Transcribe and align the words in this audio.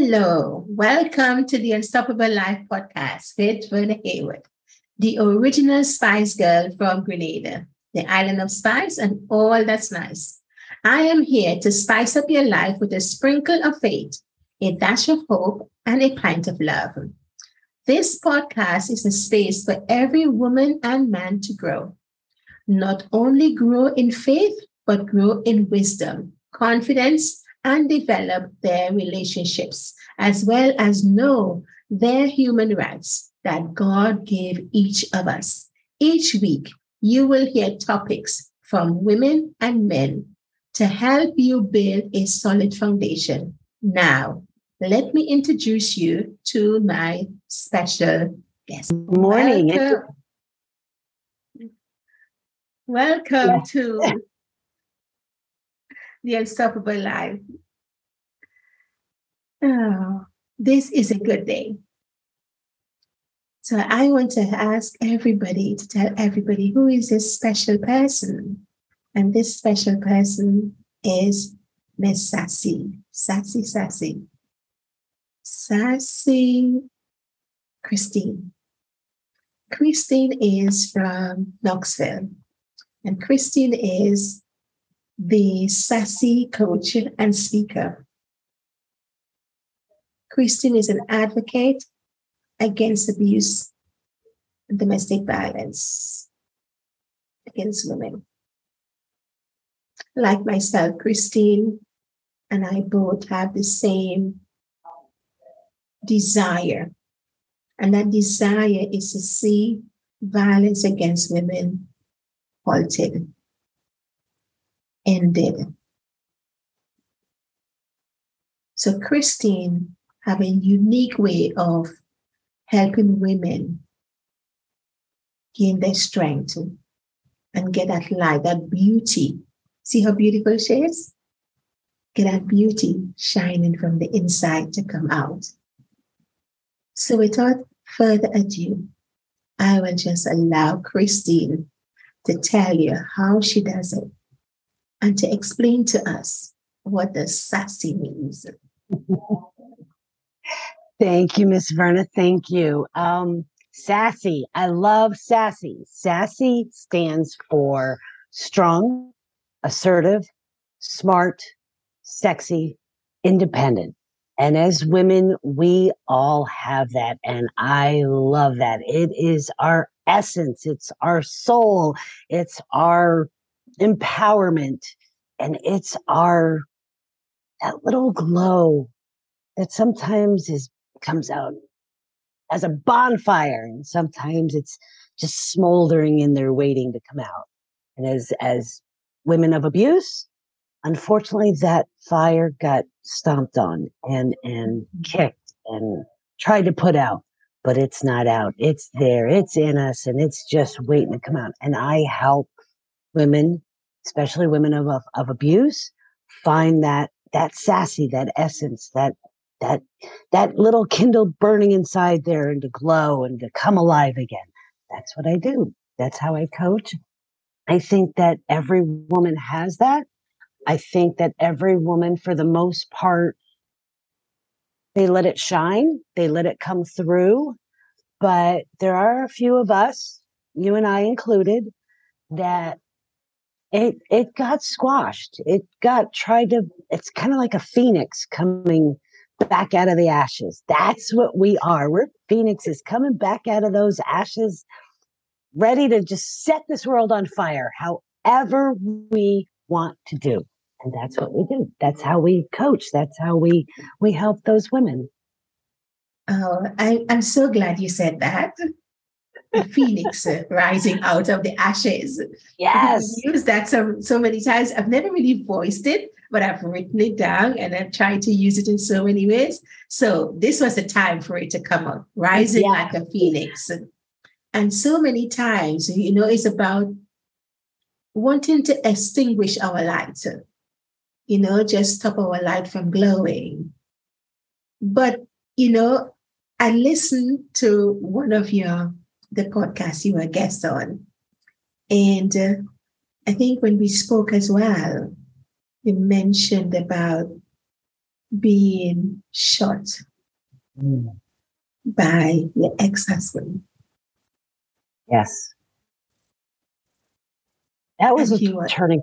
Hello, 0.00 0.64
welcome 0.68 1.44
to 1.44 1.58
the 1.58 1.72
Unstoppable 1.72 2.32
Life 2.32 2.60
podcast 2.70 3.32
with 3.36 3.68
Verna 3.68 3.98
Haywood, 4.04 4.42
the 4.96 5.18
original 5.18 5.82
Spice 5.82 6.36
Girl 6.36 6.70
from 6.78 7.02
Grenada, 7.02 7.66
the 7.94 8.06
island 8.06 8.40
of 8.40 8.48
spice 8.48 8.96
and 8.96 9.26
all 9.28 9.64
that's 9.64 9.90
nice. 9.90 10.40
I 10.84 11.00
am 11.00 11.22
here 11.22 11.58
to 11.62 11.72
spice 11.72 12.14
up 12.14 12.26
your 12.28 12.44
life 12.44 12.76
with 12.78 12.92
a 12.92 13.00
sprinkle 13.00 13.60
of 13.64 13.80
faith, 13.80 14.22
a 14.60 14.70
dash 14.70 15.08
of 15.08 15.24
hope, 15.28 15.68
and 15.84 16.00
a 16.00 16.14
pint 16.14 16.46
of 16.46 16.60
love. 16.60 16.92
This 17.84 18.20
podcast 18.20 18.92
is 18.92 19.04
a 19.04 19.10
space 19.10 19.64
for 19.64 19.84
every 19.88 20.28
woman 20.28 20.78
and 20.84 21.10
man 21.10 21.40
to 21.40 21.52
grow. 21.54 21.96
Not 22.68 23.08
only 23.12 23.52
grow 23.52 23.86
in 23.86 24.12
faith, 24.12 24.54
but 24.86 25.06
grow 25.06 25.42
in 25.42 25.68
wisdom, 25.68 26.34
confidence, 26.52 27.42
and 27.64 27.88
develop 27.88 28.52
their 28.62 28.92
relationships, 28.92 29.94
as 30.18 30.44
well 30.44 30.72
as 30.78 31.04
know 31.04 31.64
their 31.90 32.26
human 32.26 32.74
rights 32.74 33.32
that 33.44 33.74
God 33.74 34.26
gave 34.26 34.68
each 34.72 35.04
of 35.14 35.26
us. 35.26 35.68
Each 36.00 36.34
week, 36.40 36.70
you 37.00 37.26
will 37.26 37.46
hear 37.46 37.76
topics 37.76 38.50
from 38.62 39.02
women 39.02 39.54
and 39.60 39.88
men 39.88 40.36
to 40.74 40.86
help 40.86 41.34
you 41.36 41.62
build 41.62 42.04
a 42.14 42.26
solid 42.26 42.74
foundation. 42.74 43.58
Now, 43.82 44.44
let 44.80 45.14
me 45.14 45.24
introduce 45.26 45.96
you 45.96 46.38
to 46.44 46.80
my 46.80 47.26
special 47.48 48.38
guest. 48.66 48.90
Good 48.90 49.18
morning. 49.18 49.68
Welcome, 49.68 50.14
Welcome 52.86 53.62
to 53.68 54.20
the 56.28 56.34
Unstoppable 56.34 57.00
Life. 57.00 57.40
Oh, 59.62 60.26
this 60.58 60.90
is 60.90 61.10
a 61.10 61.18
good 61.18 61.46
day. 61.46 61.76
So 63.62 63.78
I 63.78 64.08
want 64.08 64.32
to 64.32 64.42
ask 64.42 64.92
everybody 65.00 65.74
to 65.74 65.88
tell 65.88 66.12
everybody 66.18 66.70
who 66.70 66.86
is 66.86 67.08
this 67.08 67.34
special 67.34 67.78
person. 67.78 68.66
And 69.14 69.32
this 69.32 69.56
special 69.56 69.96
person 70.00 70.76
is 71.02 71.56
Miss 71.96 72.28
Sassy. 72.28 72.98
Sassy, 73.10 73.62
Sassy. 73.62 74.20
Sassy 75.42 76.82
Christine. 77.82 78.52
Christine 79.72 80.34
is 80.42 80.90
from 80.90 81.54
Knoxville. 81.62 82.28
And 83.02 83.22
Christine 83.22 83.72
is 83.72 84.42
the 85.18 85.66
sassy 85.68 86.46
coach 86.46 86.96
and 87.18 87.34
speaker. 87.34 88.06
Christine 90.30 90.76
is 90.76 90.88
an 90.88 91.00
advocate 91.08 91.84
against 92.60 93.08
abuse 93.08 93.72
and 94.68 94.78
domestic 94.78 95.22
violence 95.22 96.28
against 97.46 97.88
women. 97.88 98.24
Like 100.14 100.44
myself, 100.44 100.98
Christine 100.98 101.80
and 102.50 102.64
I 102.64 102.80
both 102.80 103.28
have 103.28 103.54
the 103.54 103.64
same 103.64 104.40
desire. 106.04 106.92
And 107.78 107.94
that 107.94 108.10
desire 108.10 108.86
is 108.92 109.12
to 109.12 109.20
see 109.20 109.82
violence 110.20 110.84
against 110.84 111.32
women 111.32 111.88
halted, 112.64 113.32
ended. 115.08 115.74
So 118.74 118.98
Christine 119.00 119.96
have 120.24 120.40
a 120.40 120.46
unique 120.46 121.18
way 121.18 121.52
of 121.56 121.88
helping 122.66 123.18
women 123.18 123.80
gain 125.54 125.80
their 125.80 125.94
strength 125.94 126.56
and 127.54 127.72
get 127.72 127.88
that 127.88 128.10
light, 128.12 128.44
that 128.44 128.70
beauty. 128.70 129.40
See 129.82 130.02
how 130.02 130.12
beautiful 130.12 130.58
she 130.58 130.82
is? 130.82 131.14
Get 132.14 132.30
that 132.30 132.46
beauty 132.46 133.08
shining 133.16 133.78
from 133.78 133.98
the 133.98 134.14
inside 134.14 134.72
to 134.74 134.84
come 134.84 135.10
out. 135.10 135.46
So 136.94 137.16
without 137.16 137.66
further 137.96 138.28
ado, 138.34 138.86
I 139.58 139.80
will 139.80 139.96
just 139.96 140.26
allow 140.26 140.76
Christine 140.76 141.70
to 142.26 142.38
tell 142.38 142.76
you 142.76 142.94
how 143.16 143.40
she 143.40 143.62
does 143.62 143.92
it 143.92 144.10
and 145.00 145.16
to 145.18 145.32
explain 145.32 145.84
to 145.86 146.08
us 146.08 146.54
what 146.82 147.14
the 147.14 147.28
sassy 147.28 147.94
means. 147.94 148.46
Thank 151.00 151.38
you, 151.38 151.46
Miss 151.46 151.70
Verna. 151.70 152.06
Thank 152.14 152.50
you. 152.50 152.86
Um, 152.94 153.44
sassy. 153.72 154.46
I 154.54 154.66
love 154.66 155.16
sassy. 155.16 155.84
Sassy 155.86 156.66
stands 156.72 157.36
for 157.48 157.98
strong, 158.30 159.12
assertive, 159.62 160.26
smart, 160.80 161.40
sexy, 162.02 162.76
independent. 163.22 163.94
And 164.38 164.56
as 164.56 164.84
women, 164.84 165.36
we 165.42 165.92
all 166.06 166.44
have 166.46 166.90
that. 166.90 167.18
And 167.24 167.48
I 167.58 168.02
love 168.06 168.56
that. 168.56 168.80
It 168.86 169.10
is 169.16 169.50
our 169.58 169.88
essence, 170.06 170.64
it's 170.64 170.90
our 171.02 171.22
soul, 171.22 171.94
it's 172.28 172.60
our 172.72 173.28
empowerment, 173.80 174.80
and 175.38 175.58
it's 175.62 175.96
our 176.08 176.60
that 177.60 177.84
little 177.84 178.12
glow 178.12 178.88
that 179.56 179.72
sometimes 179.72 180.48
is 180.48 180.70
comes 181.00 181.30
out 181.30 181.52
as 182.50 182.64
a 182.64 182.68
bonfire 182.68 183.62
and 183.64 183.86
sometimes 183.86 184.54
it's 184.54 184.78
just 185.18 185.50
smoldering 185.52 186.20
in 186.20 186.34
there 186.34 186.52
waiting 186.52 186.92
to 186.92 187.00
come 187.10 187.20
out. 187.20 187.46
And 187.96 188.06
as 188.06 188.32
as 188.40 188.80
women 189.24 189.52
of 189.52 189.64
abuse 189.64 190.26
unfortunately 190.84 191.52
that 191.60 191.86
fire 192.08 192.50
got 192.60 192.84
stomped 193.02 193.58
on 193.58 193.88
and 194.04 194.34
and 194.44 194.82
mm-hmm. 194.82 195.02
kicked 195.02 195.54
and 195.66 196.04
tried 196.38 196.64
to 196.64 196.72
put 196.72 196.94
out 196.94 197.22
but 197.68 197.76
it's 197.76 198.02
not 198.02 198.26
out. 198.26 198.54
It's 198.56 198.88
there. 198.94 199.28
It's 199.28 199.56
in 199.56 199.76
us 199.76 200.06
and 200.06 200.20
it's 200.20 200.42
just 200.50 200.80
waiting 200.80 201.12
to 201.12 201.20
come 201.20 201.36
out. 201.36 201.52
And 201.60 201.76
i 201.76 202.02
help 202.10 202.48
women 203.12 203.62
especially 204.08 204.46
women 204.46 204.72
of 204.72 204.88
of, 204.88 205.02
of 205.14 205.28
abuse 205.28 205.92
find 206.42 206.82
that 206.82 207.10
that 207.34 207.54
sassy 207.54 208.08
that 208.10 208.32
essence 208.36 208.90
that 208.94 209.12
that 209.60 209.82
that 210.32 210.54
little 210.54 210.86
kindle 210.86 211.26
burning 211.26 211.72
inside 211.72 212.24
there 212.24 212.48
and 212.48 212.62
to 212.62 212.68
glow 212.68 213.24
and 213.24 213.40
to 213.40 213.50
come 213.54 213.76
alive 213.76 214.16
again. 214.16 214.48
That's 214.90 215.14
what 215.16 215.26
i 215.26 215.36
do. 215.36 215.74
That's 215.98 216.18
how 216.18 216.34
i 216.34 216.46
coach. 216.46 216.94
I 217.68 217.78
think 217.78 218.16
that 218.16 218.38
every 218.48 218.80
woman 218.82 219.36
has 219.36 219.76
that. 219.76 220.06
I 220.66 220.78
think 220.78 221.18
that 221.18 221.32
every 221.38 221.76
woman 221.76 222.16
for 222.16 222.34
the 222.34 222.46
most 222.46 222.90
part 222.90 223.36
they 224.94 225.06
let 225.06 225.26
it 225.26 225.38
shine 225.38 226.00
they 226.16 226.28
let 226.28 226.46
it 226.46 226.58
come 226.58 226.82
through 226.84 227.54
but 228.20 228.64
there 228.80 228.96
are 228.96 229.24
a 229.24 229.28
few 229.28 229.54
of 229.56 229.70
us 229.70 230.20
you 230.54 230.74
and 230.74 230.86
i 230.86 231.00
included 231.00 231.64
that 232.30 232.78
it 233.70 233.96
it 234.10 234.34
got 234.34 234.62
squashed 234.62 235.40
it 235.44 235.62
got 235.82 236.12
tried 236.14 236.50
to 236.50 236.62
it's 236.90 237.10
kind 237.10 237.32
of 237.32 237.38
like 237.38 237.54
a 237.54 237.60
phoenix 237.60 238.24
coming 238.26 238.96
back 239.46 239.74
out 239.74 239.88
of 239.88 239.96
the 239.96 240.08
ashes. 240.08 240.62
That's 240.68 241.14
what 241.14 241.36
we 241.36 241.58
are. 241.58 241.90
We're 241.90 242.08
phoenixes 242.28 242.82
coming 242.84 243.16
back 243.16 243.46
out 243.48 243.64
of 243.64 243.72
those 243.72 244.00
ashes, 244.06 244.64
ready 245.54 245.88
to 245.88 246.02
just 246.02 246.42
set 246.42 246.62
this 246.68 246.86
world 246.86 247.12
on 247.12 247.26
fire, 247.26 247.70
however 247.76 248.74
we 249.10 249.48
want 249.68 249.98
to 250.08 250.16
do. 250.16 250.42
And 250.82 250.92
that's 250.94 251.18
what 251.18 251.32
we 251.32 251.44
do. 251.48 251.70
That's 251.80 252.02
how 252.02 252.20
we 252.20 252.46
coach. 252.52 252.86
That's 252.92 253.18
how 253.18 253.36
we 253.36 253.66
we 254.00 254.12
help 254.12 254.42
those 254.44 254.70
women. 254.70 255.08
Oh, 256.28 256.66
I, 256.78 257.04
I'm 257.08 257.22
so 257.22 257.48
glad 257.48 257.80
you 257.80 257.88
said 257.88 258.20
that. 258.20 258.52
The 259.52 259.64
phoenix 259.64 260.26
rising 260.50 261.00
out 261.00 261.28
of 261.28 261.42
the 261.42 261.56
ashes. 261.58 262.22
Yes. 262.58 263.16
I've 263.24 263.32
used 263.32 263.46
that 263.46 263.68
so, 263.68 263.96
so 264.00 264.18
many 264.18 264.40
times. 264.42 264.72
I've 264.72 264.88
never 264.88 265.10
really 265.10 265.42
voiced 265.42 265.86
it, 265.86 266.10
but 266.30 266.42
I've 266.42 266.62
written 266.62 267.00
it 267.00 267.16
down 267.16 267.58
and 267.58 267.74
I've 267.74 267.92
tried 267.92 268.20
to 268.22 268.30
use 268.30 268.58
it 268.58 268.68
in 268.68 268.76
so 268.76 269.04
many 269.04 269.26
ways. 269.26 269.60
So 269.88 270.34
this 270.38 270.60
was 270.60 270.74
the 270.74 270.82
time 270.84 271.22
for 271.22 271.38
it 271.38 271.50
to 271.50 271.60
come 271.60 271.86
up, 271.86 272.06
rising 272.14 272.64
Yeah. 272.64 272.70
like 272.70 272.94
a 272.94 273.06
phoenix. 273.06 273.70
And 274.52 274.74
so 274.74 275.00
many 275.00 275.28
times, 275.28 275.88
you 275.96 276.12
know, 276.12 276.26
it's 276.26 276.44
about 276.44 276.94
wanting 278.14 278.62
to 278.64 278.88
extinguish 278.88 279.58
our 279.60 279.82
light, 279.84 280.18
you 281.26 281.38
know, 281.38 281.62
just 281.64 281.96
stop 282.00 282.18
our 282.18 282.42
light 282.42 282.68
from 282.68 282.90
glowing. 282.90 283.72
But, 284.80 285.26
you 285.56 285.70
know, 285.70 286.14
I 286.60 286.70
listened 286.70 287.44
to 287.54 287.92
one 288.00 288.32
of 288.32 288.52
your 288.52 288.92
the 289.30 289.44
podcast 289.44 290.04
you 290.04 290.14
were 290.14 290.20
a 290.20 290.26
guest 290.26 290.64
on, 290.64 291.06
and 291.90 292.36
uh, 292.36 292.54
I 293.26 293.32
think 293.32 293.62
when 293.62 293.78
we 293.78 293.88
spoke 293.88 294.32
as 294.32 294.50
well, 294.50 295.14
you 295.82 295.94
mentioned 295.94 296.74
about 296.74 297.26
being 298.38 299.22
shot 299.32 299.86
mm. 300.78 301.06
by 301.84 302.42
your 302.54 302.74
ex-husband. 302.78 303.62
Yes. 305.10 305.54
That 307.98 308.14
was 308.14 308.30
and 308.30 308.42
a 308.42 308.68
turning. 308.68 309.02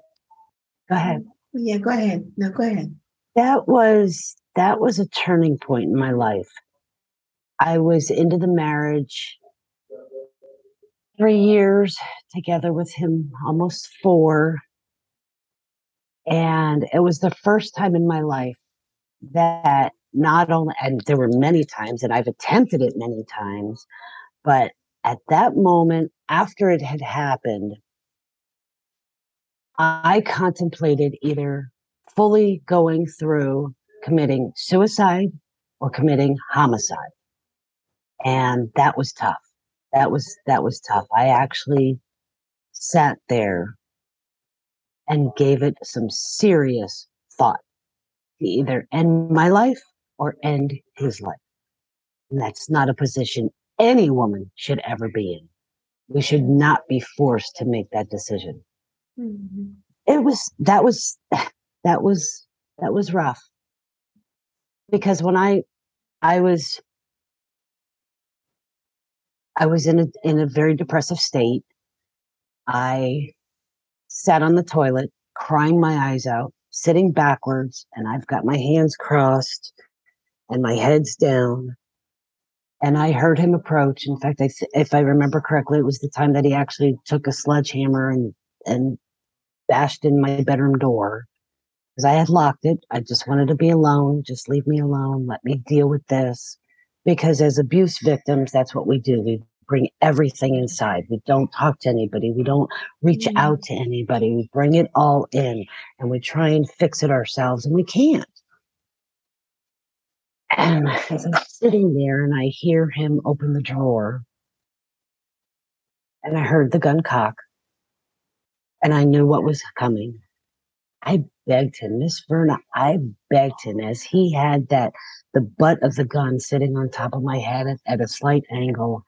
Go 0.89 0.95
ahead. 0.95 1.25
Yeah, 1.53 1.77
go 1.77 1.89
ahead. 1.89 2.31
No, 2.37 2.49
go 2.49 2.63
ahead. 2.63 2.95
That 3.35 3.67
was 3.67 4.35
that 4.55 4.79
was 4.79 4.99
a 4.99 5.07
turning 5.07 5.57
point 5.57 5.85
in 5.85 5.95
my 5.95 6.11
life. 6.11 6.49
I 7.59 7.79
was 7.79 8.09
into 8.09 8.37
the 8.37 8.47
marriage 8.47 9.37
three 11.17 11.39
years 11.39 11.97
together 12.33 12.73
with 12.73 12.93
him, 12.93 13.31
almost 13.45 13.89
four. 14.01 14.57
And 16.27 16.85
it 16.93 16.99
was 16.99 17.19
the 17.19 17.31
first 17.31 17.75
time 17.75 17.95
in 17.95 18.07
my 18.07 18.21
life 18.21 18.57
that 19.33 19.93
not 20.13 20.51
only, 20.51 20.73
and 20.81 21.01
there 21.05 21.17
were 21.17 21.29
many 21.29 21.63
times, 21.63 22.03
and 22.03 22.13
I've 22.13 22.27
attempted 22.27 22.81
it 22.81 22.93
many 22.95 23.23
times, 23.33 23.85
but 24.43 24.71
at 25.03 25.19
that 25.29 25.55
moment, 25.55 26.11
after 26.29 26.69
it 26.69 26.81
had 26.81 27.01
happened, 27.01 27.75
I 29.77 30.21
contemplated 30.25 31.15
either 31.21 31.69
fully 32.15 32.63
going 32.65 33.07
through 33.07 33.75
committing 34.03 34.51
suicide 34.55 35.29
or 35.79 35.89
committing 35.89 36.37
homicide. 36.51 36.97
And 38.23 38.69
that 38.75 38.97
was 38.97 39.11
tough. 39.11 39.44
That 39.95 40.11
was 40.11 40.37
that 40.45 40.61
was 40.61 40.79
tough. 40.81 41.05
I 41.15 41.29
actually 41.29 41.99
sat 42.73 43.17
there 43.29 43.75
and 45.07 45.35
gave 45.35 45.63
it 45.63 45.75
some 45.83 46.09
serious 46.09 47.07
thought 47.37 47.61
to 48.39 48.45
either 48.45 48.87
end 48.91 49.31
my 49.31 49.49
life 49.49 49.81
or 50.17 50.35
end 50.43 50.73
his 50.97 51.21
life. 51.21 51.35
And 52.29 52.41
that's 52.41 52.69
not 52.69 52.89
a 52.89 52.93
position 52.93 53.49
any 53.79 54.09
woman 54.09 54.51
should 54.55 54.81
ever 54.85 55.09
be 55.09 55.33
in. 55.33 55.47
We 56.07 56.21
should 56.21 56.43
not 56.43 56.81
be 56.87 56.99
forced 56.99 57.55
to 57.57 57.65
make 57.65 57.89
that 57.91 58.09
decision. 58.09 58.63
Mm-hmm. 59.19 59.71
It 60.07 60.23
was 60.23 60.51
that 60.59 60.83
was 60.83 61.17
that 61.83 62.03
was 62.03 62.45
that 62.79 62.93
was 62.93 63.13
rough 63.13 63.41
because 64.91 65.23
when 65.23 65.37
I 65.37 65.63
I 66.21 66.41
was 66.41 66.81
I 69.57 69.65
was 69.65 69.87
in 69.87 69.99
a 69.99 70.05
in 70.23 70.39
a 70.39 70.47
very 70.47 70.75
depressive 70.75 71.17
state. 71.17 71.63
I 72.67 73.29
sat 74.07 74.41
on 74.41 74.55
the 74.55 74.63
toilet, 74.63 75.11
crying 75.35 75.79
my 75.79 75.95
eyes 75.95 76.25
out, 76.25 76.53
sitting 76.71 77.11
backwards, 77.11 77.85
and 77.93 78.07
I've 78.07 78.27
got 78.27 78.45
my 78.45 78.57
hands 78.57 78.95
crossed 78.97 79.73
and 80.49 80.61
my 80.61 80.73
head's 80.73 81.15
down. 81.15 81.75
And 82.81 82.97
I 82.97 83.13
heard 83.13 83.39
him 83.39 83.53
approach. 83.53 84.05
In 84.05 84.19
fact, 84.19 84.41
I 84.41 84.47
th- 84.47 84.69
if 84.73 84.93
I 84.93 84.99
remember 84.99 85.41
correctly, 85.41 85.79
it 85.79 85.85
was 85.85 85.99
the 85.99 86.09
time 86.09 86.33
that 86.33 86.45
he 86.45 86.53
actually 86.53 86.97
took 87.05 87.27
a 87.27 87.31
sledgehammer 87.31 88.09
and 88.09 88.33
and 88.65 88.97
bashed 89.67 90.05
in 90.05 90.21
my 90.21 90.43
bedroom 90.43 90.77
door 90.77 91.25
because 91.95 92.05
I 92.05 92.13
had 92.13 92.29
locked 92.29 92.65
it. 92.65 92.79
I 92.91 92.99
just 92.99 93.27
wanted 93.27 93.47
to 93.47 93.55
be 93.55 93.69
alone. 93.69 94.23
Just 94.25 94.49
leave 94.49 94.67
me 94.67 94.79
alone. 94.79 95.25
Let 95.27 95.43
me 95.43 95.61
deal 95.65 95.87
with 95.87 96.05
this. 96.07 96.57
Because 97.05 97.39
as 97.41 97.57
abuse 97.59 97.99
victims, 97.99 98.51
that's 98.51 98.73
what 98.73 98.87
we 98.87 98.99
do. 98.99 99.21
We 99.21 99.43
bring 99.67 99.89
everything 100.01 100.55
inside. 100.55 101.05
We 101.09 101.21
don't 101.25 101.51
talk 101.51 101.79
to 101.81 101.89
anybody. 101.89 102.31
We 102.31 102.43
don't 102.43 102.69
reach 103.01 103.25
mm-hmm. 103.25 103.37
out 103.37 103.61
to 103.63 103.73
anybody. 103.73 104.33
We 104.33 104.49
bring 104.51 104.73
it 104.73 104.89
all 104.95 105.27
in 105.31 105.65
and 105.99 106.09
we 106.09 106.19
try 106.19 106.49
and 106.49 106.69
fix 106.69 107.03
it 107.03 107.11
ourselves, 107.11 107.65
and 107.65 107.75
we 107.75 107.83
can't. 107.83 108.25
And 110.57 110.87
as 111.09 111.25
I'm 111.25 111.33
sitting 111.47 111.93
there 111.93 112.23
and 112.23 112.33
I 112.33 112.45
hear 112.45 112.89
him 112.89 113.21
open 113.25 113.53
the 113.53 113.61
drawer, 113.61 114.23
and 116.23 116.37
I 116.37 116.41
heard 116.41 116.71
the 116.71 116.79
gun 116.79 117.01
cock, 117.01 117.35
and 118.81 118.93
I 118.93 119.03
knew 119.03 119.27
what 119.27 119.43
was 119.43 119.61
coming. 119.77 120.19
I 121.05 121.23
begged 121.45 121.77
him, 121.77 121.99
Miss 121.99 122.23
Verna, 122.27 122.57
I 122.73 122.97
begged 123.29 123.61
him 123.63 123.79
as 123.79 124.01
he 124.01 124.33
had 124.33 124.69
that 124.69 124.91
the 125.35 125.41
butt 125.41 125.81
of 125.83 125.95
the 125.95 126.05
gun 126.05 126.39
sitting 126.39 126.75
on 126.75 126.89
top 126.89 127.13
of 127.13 127.21
my 127.21 127.37
head 127.37 127.67
at, 127.67 127.77
at 127.85 128.01
a 128.01 128.07
slight 128.07 128.43
angle. 128.51 129.03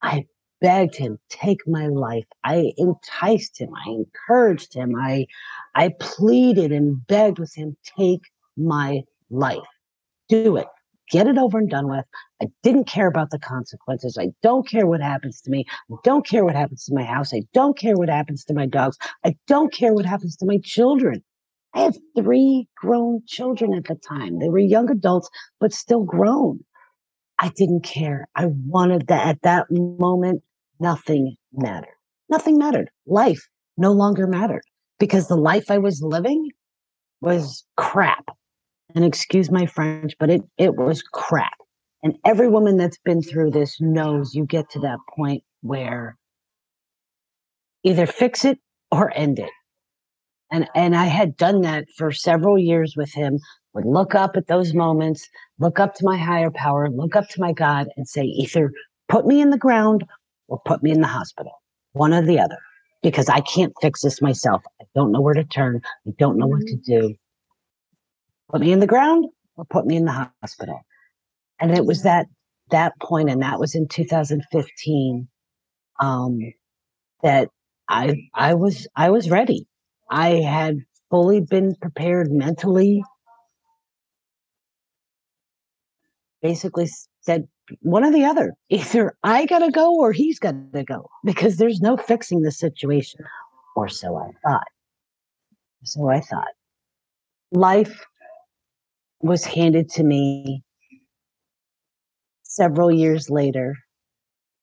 I 0.00 0.26
begged 0.62 0.96
him, 0.96 1.18
take 1.28 1.60
my 1.66 1.88
life. 1.88 2.24
I 2.44 2.72
enticed 2.78 3.60
him. 3.60 3.68
I 3.74 3.90
encouraged 3.90 4.74
him. 4.74 4.94
I 4.98 5.26
I 5.74 5.90
pleaded 6.00 6.72
and 6.72 7.06
begged 7.06 7.38
with 7.38 7.54
him, 7.54 7.76
take 7.98 8.22
my 8.56 9.02
life. 9.28 9.58
Do 10.30 10.56
it. 10.56 10.66
Get 11.10 11.26
it 11.26 11.36
over 11.36 11.58
and 11.58 11.68
done 11.68 11.90
with. 11.90 12.06
I 12.40 12.46
didn't 12.62 12.86
care 12.86 13.06
about 13.06 13.28
the 13.30 13.38
consequences. 13.38 14.16
I 14.18 14.28
don't 14.42 14.66
care 14.66 14.86
what 14.86 15.02
happens 15.02 15.42
to 15.42 15.50
me. 15.50 15.66
I 15.92 15.96
don't 16.02 16.26
care 16.26 16.46
what 16.46 16.56
happens 16.56 16.86
to 16.86 16.94
my 16.94 17.04
house. 17.04 17.34
I 17.34 17.42
don't 17.52 17.76
care 17.76 17.96
what 17.96 18.08
happens 18.08 18.44
to 18.46 18.54
my 18.54 18.64
dogs. 18.64 18.96
I 19.26 19.36
don't 19.46 19.72
care 19.72 19.92
what 19.92 20.06
happens 20.06 20.36
to 20.36 20.46
my 20.46 20.58
children. 20.64 21.22
I 21.74 21.80
had 21.80 21.96
three 22.16 22.68
grown 22.76 23.22
children 23.26 23.74
at 23.74 23.84
the 23.84 23.96
time. 23.96 24.38
They 24.38 24.48
were 24.48 24.58
young 24.58 24.90
adults, 24.90 25.28
but 25.58 25.72
still 25.72 26.04
grown. 26.04 26.60
I 27.40 27.48
didn't 27.56 27.82
care. 27.82 28.28
I 28.36 28.46
wanted 28.46 29.08
that 29.08 29.26
at 29.26 29.42
that 29.42 29.66
moment, 29.70 30.42
nothing 30.78 31.36
mattered. 31.52 31.96
Nothing 32.28 32.58
mattered. 32.58 32.90
Life 33.06 33.48
no 33.76 33.92
longer 33.92 34.26
mattered 34.28 34.62
because 35.00 35.26
the 35.26 35.36
life 35.36 35.70
I 35.70 35.78
was 35.78 36.00
living 36.00 36.50
was 37.20 37.64
crap. 37.76 38.24
And 38.94 39.04
excuse 39.04 39.50
my 39.50 39.66
French, 39.66 40.14
but 40.20 40.30
it, 40.30 40.42
it 40.56 40.76
was 40.76 41.02
crap. 41.02 41.58
And 42.04 42.16
every 42.24 42.48
woman 42.48 42.76
that's 42.76 42.98
been 42.98 43.22
through 43.22 43.50
this 43.50 43.80
knows 43.80 44.34
you 44.34 44.46
get 44.46 44.70
to 44.70 44.80
that 44.80 44.98
point 45.16 45.42
where 45.62 46.16
either 47.82 48.06
fix 48.06 48.44
it 48.44 48.58
or 48.92 49.12
end 49.16 49.40
it 49.40 49.50
and 50.54 50.68
and 50.76 50.94
I 50.94 51.06
had 51.06 51.36
done 51.36 51.62
that 51.62 51.86
for 51.96 52.12
several 52.12 52.58
years 52.58 52.94
with 52.96 53.12
him. 53.12 53.40
Would 53.72 53.86
look 53.86 54.14
up 54.14 54.36
at 54.36 54.46
those 54.46 54.72
moments, 54.72 55.28
look 55.58 55.80
up 55.80 55.94
to 55.96 56.04
my 56.04 56.16
higher 56.16 56.52
power, 56.52 56.88
look 56.88 57.16
up 57.16 57.28
to 57.30 57.40
my 57.40 57.52
God, 57.52 57.88
and 57.96 58.06
say, 58.06 58.22
either 58.22 58.70
put 59.08 59.26
me 59.26 59.40
in 59.40 59.50
the 59.50 59.58
ground 59.58 60.04
or 60.46 60.60
put 60.64 60.80
me 60.80 60.92
in 60.92 61.00
the 61.00 61.08
hospital, 61.08 61.60
one 61.92 62.14
or 62.14 62.22
the 62.22 62.38
other, 62.38 62.58
because 63.02 63.28
I 63.28 63.40
can't 63.40 63.72
fix 63.82 64.02
this 64.02 64.22
myself. 64.22 64.62
I 64.80 64.84
don't 64.94 65.10
know 65.10 65.20
where 65.20 65.34
to 65.34 65.42
turn. 65.42 65.80
I 66.06 66.12
don't 66.20 66.38
know 66.38 66.46
what 66.46 66.60
to 66.60 66.76
mm-hmm. 66.76 67.08
do. 67.08 67.14
Put 68.48 68.60
me 68.60 68.70
in 68.70 68.78
the 68.78 68.86
ground 68.86 69.26
or 69.56 69.64
put 69.64 69.86
me 69.86 69.96
in 69.96 70.04
the 70.04 70.30
hospital. 70.40 70.80
And 71.58 71.76
it 71.76 71.84
was 71.84 72.04
that 72.04 72.26
that 72.70 72.92
point, 73.00 73.28
and 73.28 73.42
that 73.42 73.58
was 73.58 73.74
in 73.74 73.88
2015, 73.88 75.28
um, 75.98 76.38
that 77.24 77.48
I 77.88 78.28
I 78.34 78.54
was 78.54 78.86
I 78.94 79.10
was 79.10 79.30
ready. 79.30 79.66
I 80.14 80.42
had 80.42 80.78
fully 81.10 81.40
been 81.40 81.74
prepared 81.74 82.30
mentally. 82.30 83.02
Basically 86.40 86.88
said 87.22 87.48
one 87.80 88.04
or 88.04 88.12
the 88.12 88.24
other. 88.24 88.52
Either 88.70 89.16
I 89.24 89.44
gotta 89.46 89.72
go 89.72 89.98
or 89.98 90.12
he's 90.12 90.38
gotta 90.38 90.84
go 90.84 91.10
because 91.24 91.56
there's 91.56 91.80
no 91.80 91.96
fixing 91.96 92.42
the 92.42 92.52
situation. 92.52 93.24
Or 93.74 93.88
so 93.88 94.16
I 94.16 94.30
thought. 94.46 94.68
So 95.82 96.08
I 96.08 96.20
thought. 96.20 96.52
Life 97.50 98.06
was 99.20 99.44
handed 99.44 99.90
to 99.90 100.04
me 100.04 100.62
several 102.44 102.92
years 102.92 103.30
later 103.30 103.74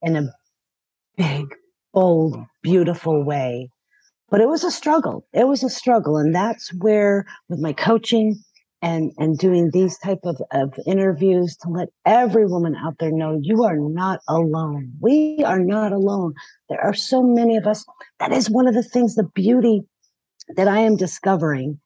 in 0.01 0.15
a 0.15 0.33
big, 1.17 1.53
bold, 1.93 2.37
beautiful 2.63 3.25
way 3.25 3.69
but 4.31 4.39
it 4.39 4.47
was 4.47 4.63
a 4.63 4.71
struggle. 4.71 5.27
It 5.33 5.47
was 5.47 5.61
a 5.61 5.69
struggle. 5.69 6.17
And 6.17 6.33
that's 6.33 6.73
where 6.75 7.25
with 7.49 7.59
my 7.59 7.73
coaching 7.73 8.41
and, 8.81 9.11
and 9.17 9.37
doing 9.37 9.69
these 9.71 9.99
type 9.99 10.21
of, 10.23 10.41
of 10.51 10.73
interviews 10.87 11.55
to 11.57 11.69
let 11.69 11.89
every 12.05 12.47
woman 12.47 12.75
out 12.75 12.95
there 12.99 13.11
know 13.11 13.37
you 13.41 13.63
are 13.65 13.77
not 13.77 14.21
alone. 14.27 14.93
We 15.01 15.43
are 15.45 15.59
not 15.59 15.91
alone. 15.91 16.33
There 16.69 16.81
are 16.81 16.93
so 16.93 17.21
many 17.21 17.57
of 17.57 17.67
us. 17.67 17.85
That 18.19 18.31
is 18.31 18.49
one 18.49 18.67
of 18.67 18.73
the 18.73 18.81
things, 18.81 19.15
the 19.15 19.29
beauty 19.35 19.81
that 20.55 20.67
I 20.67 20.79
am 20.79 20.95
discovering 20.95 21.79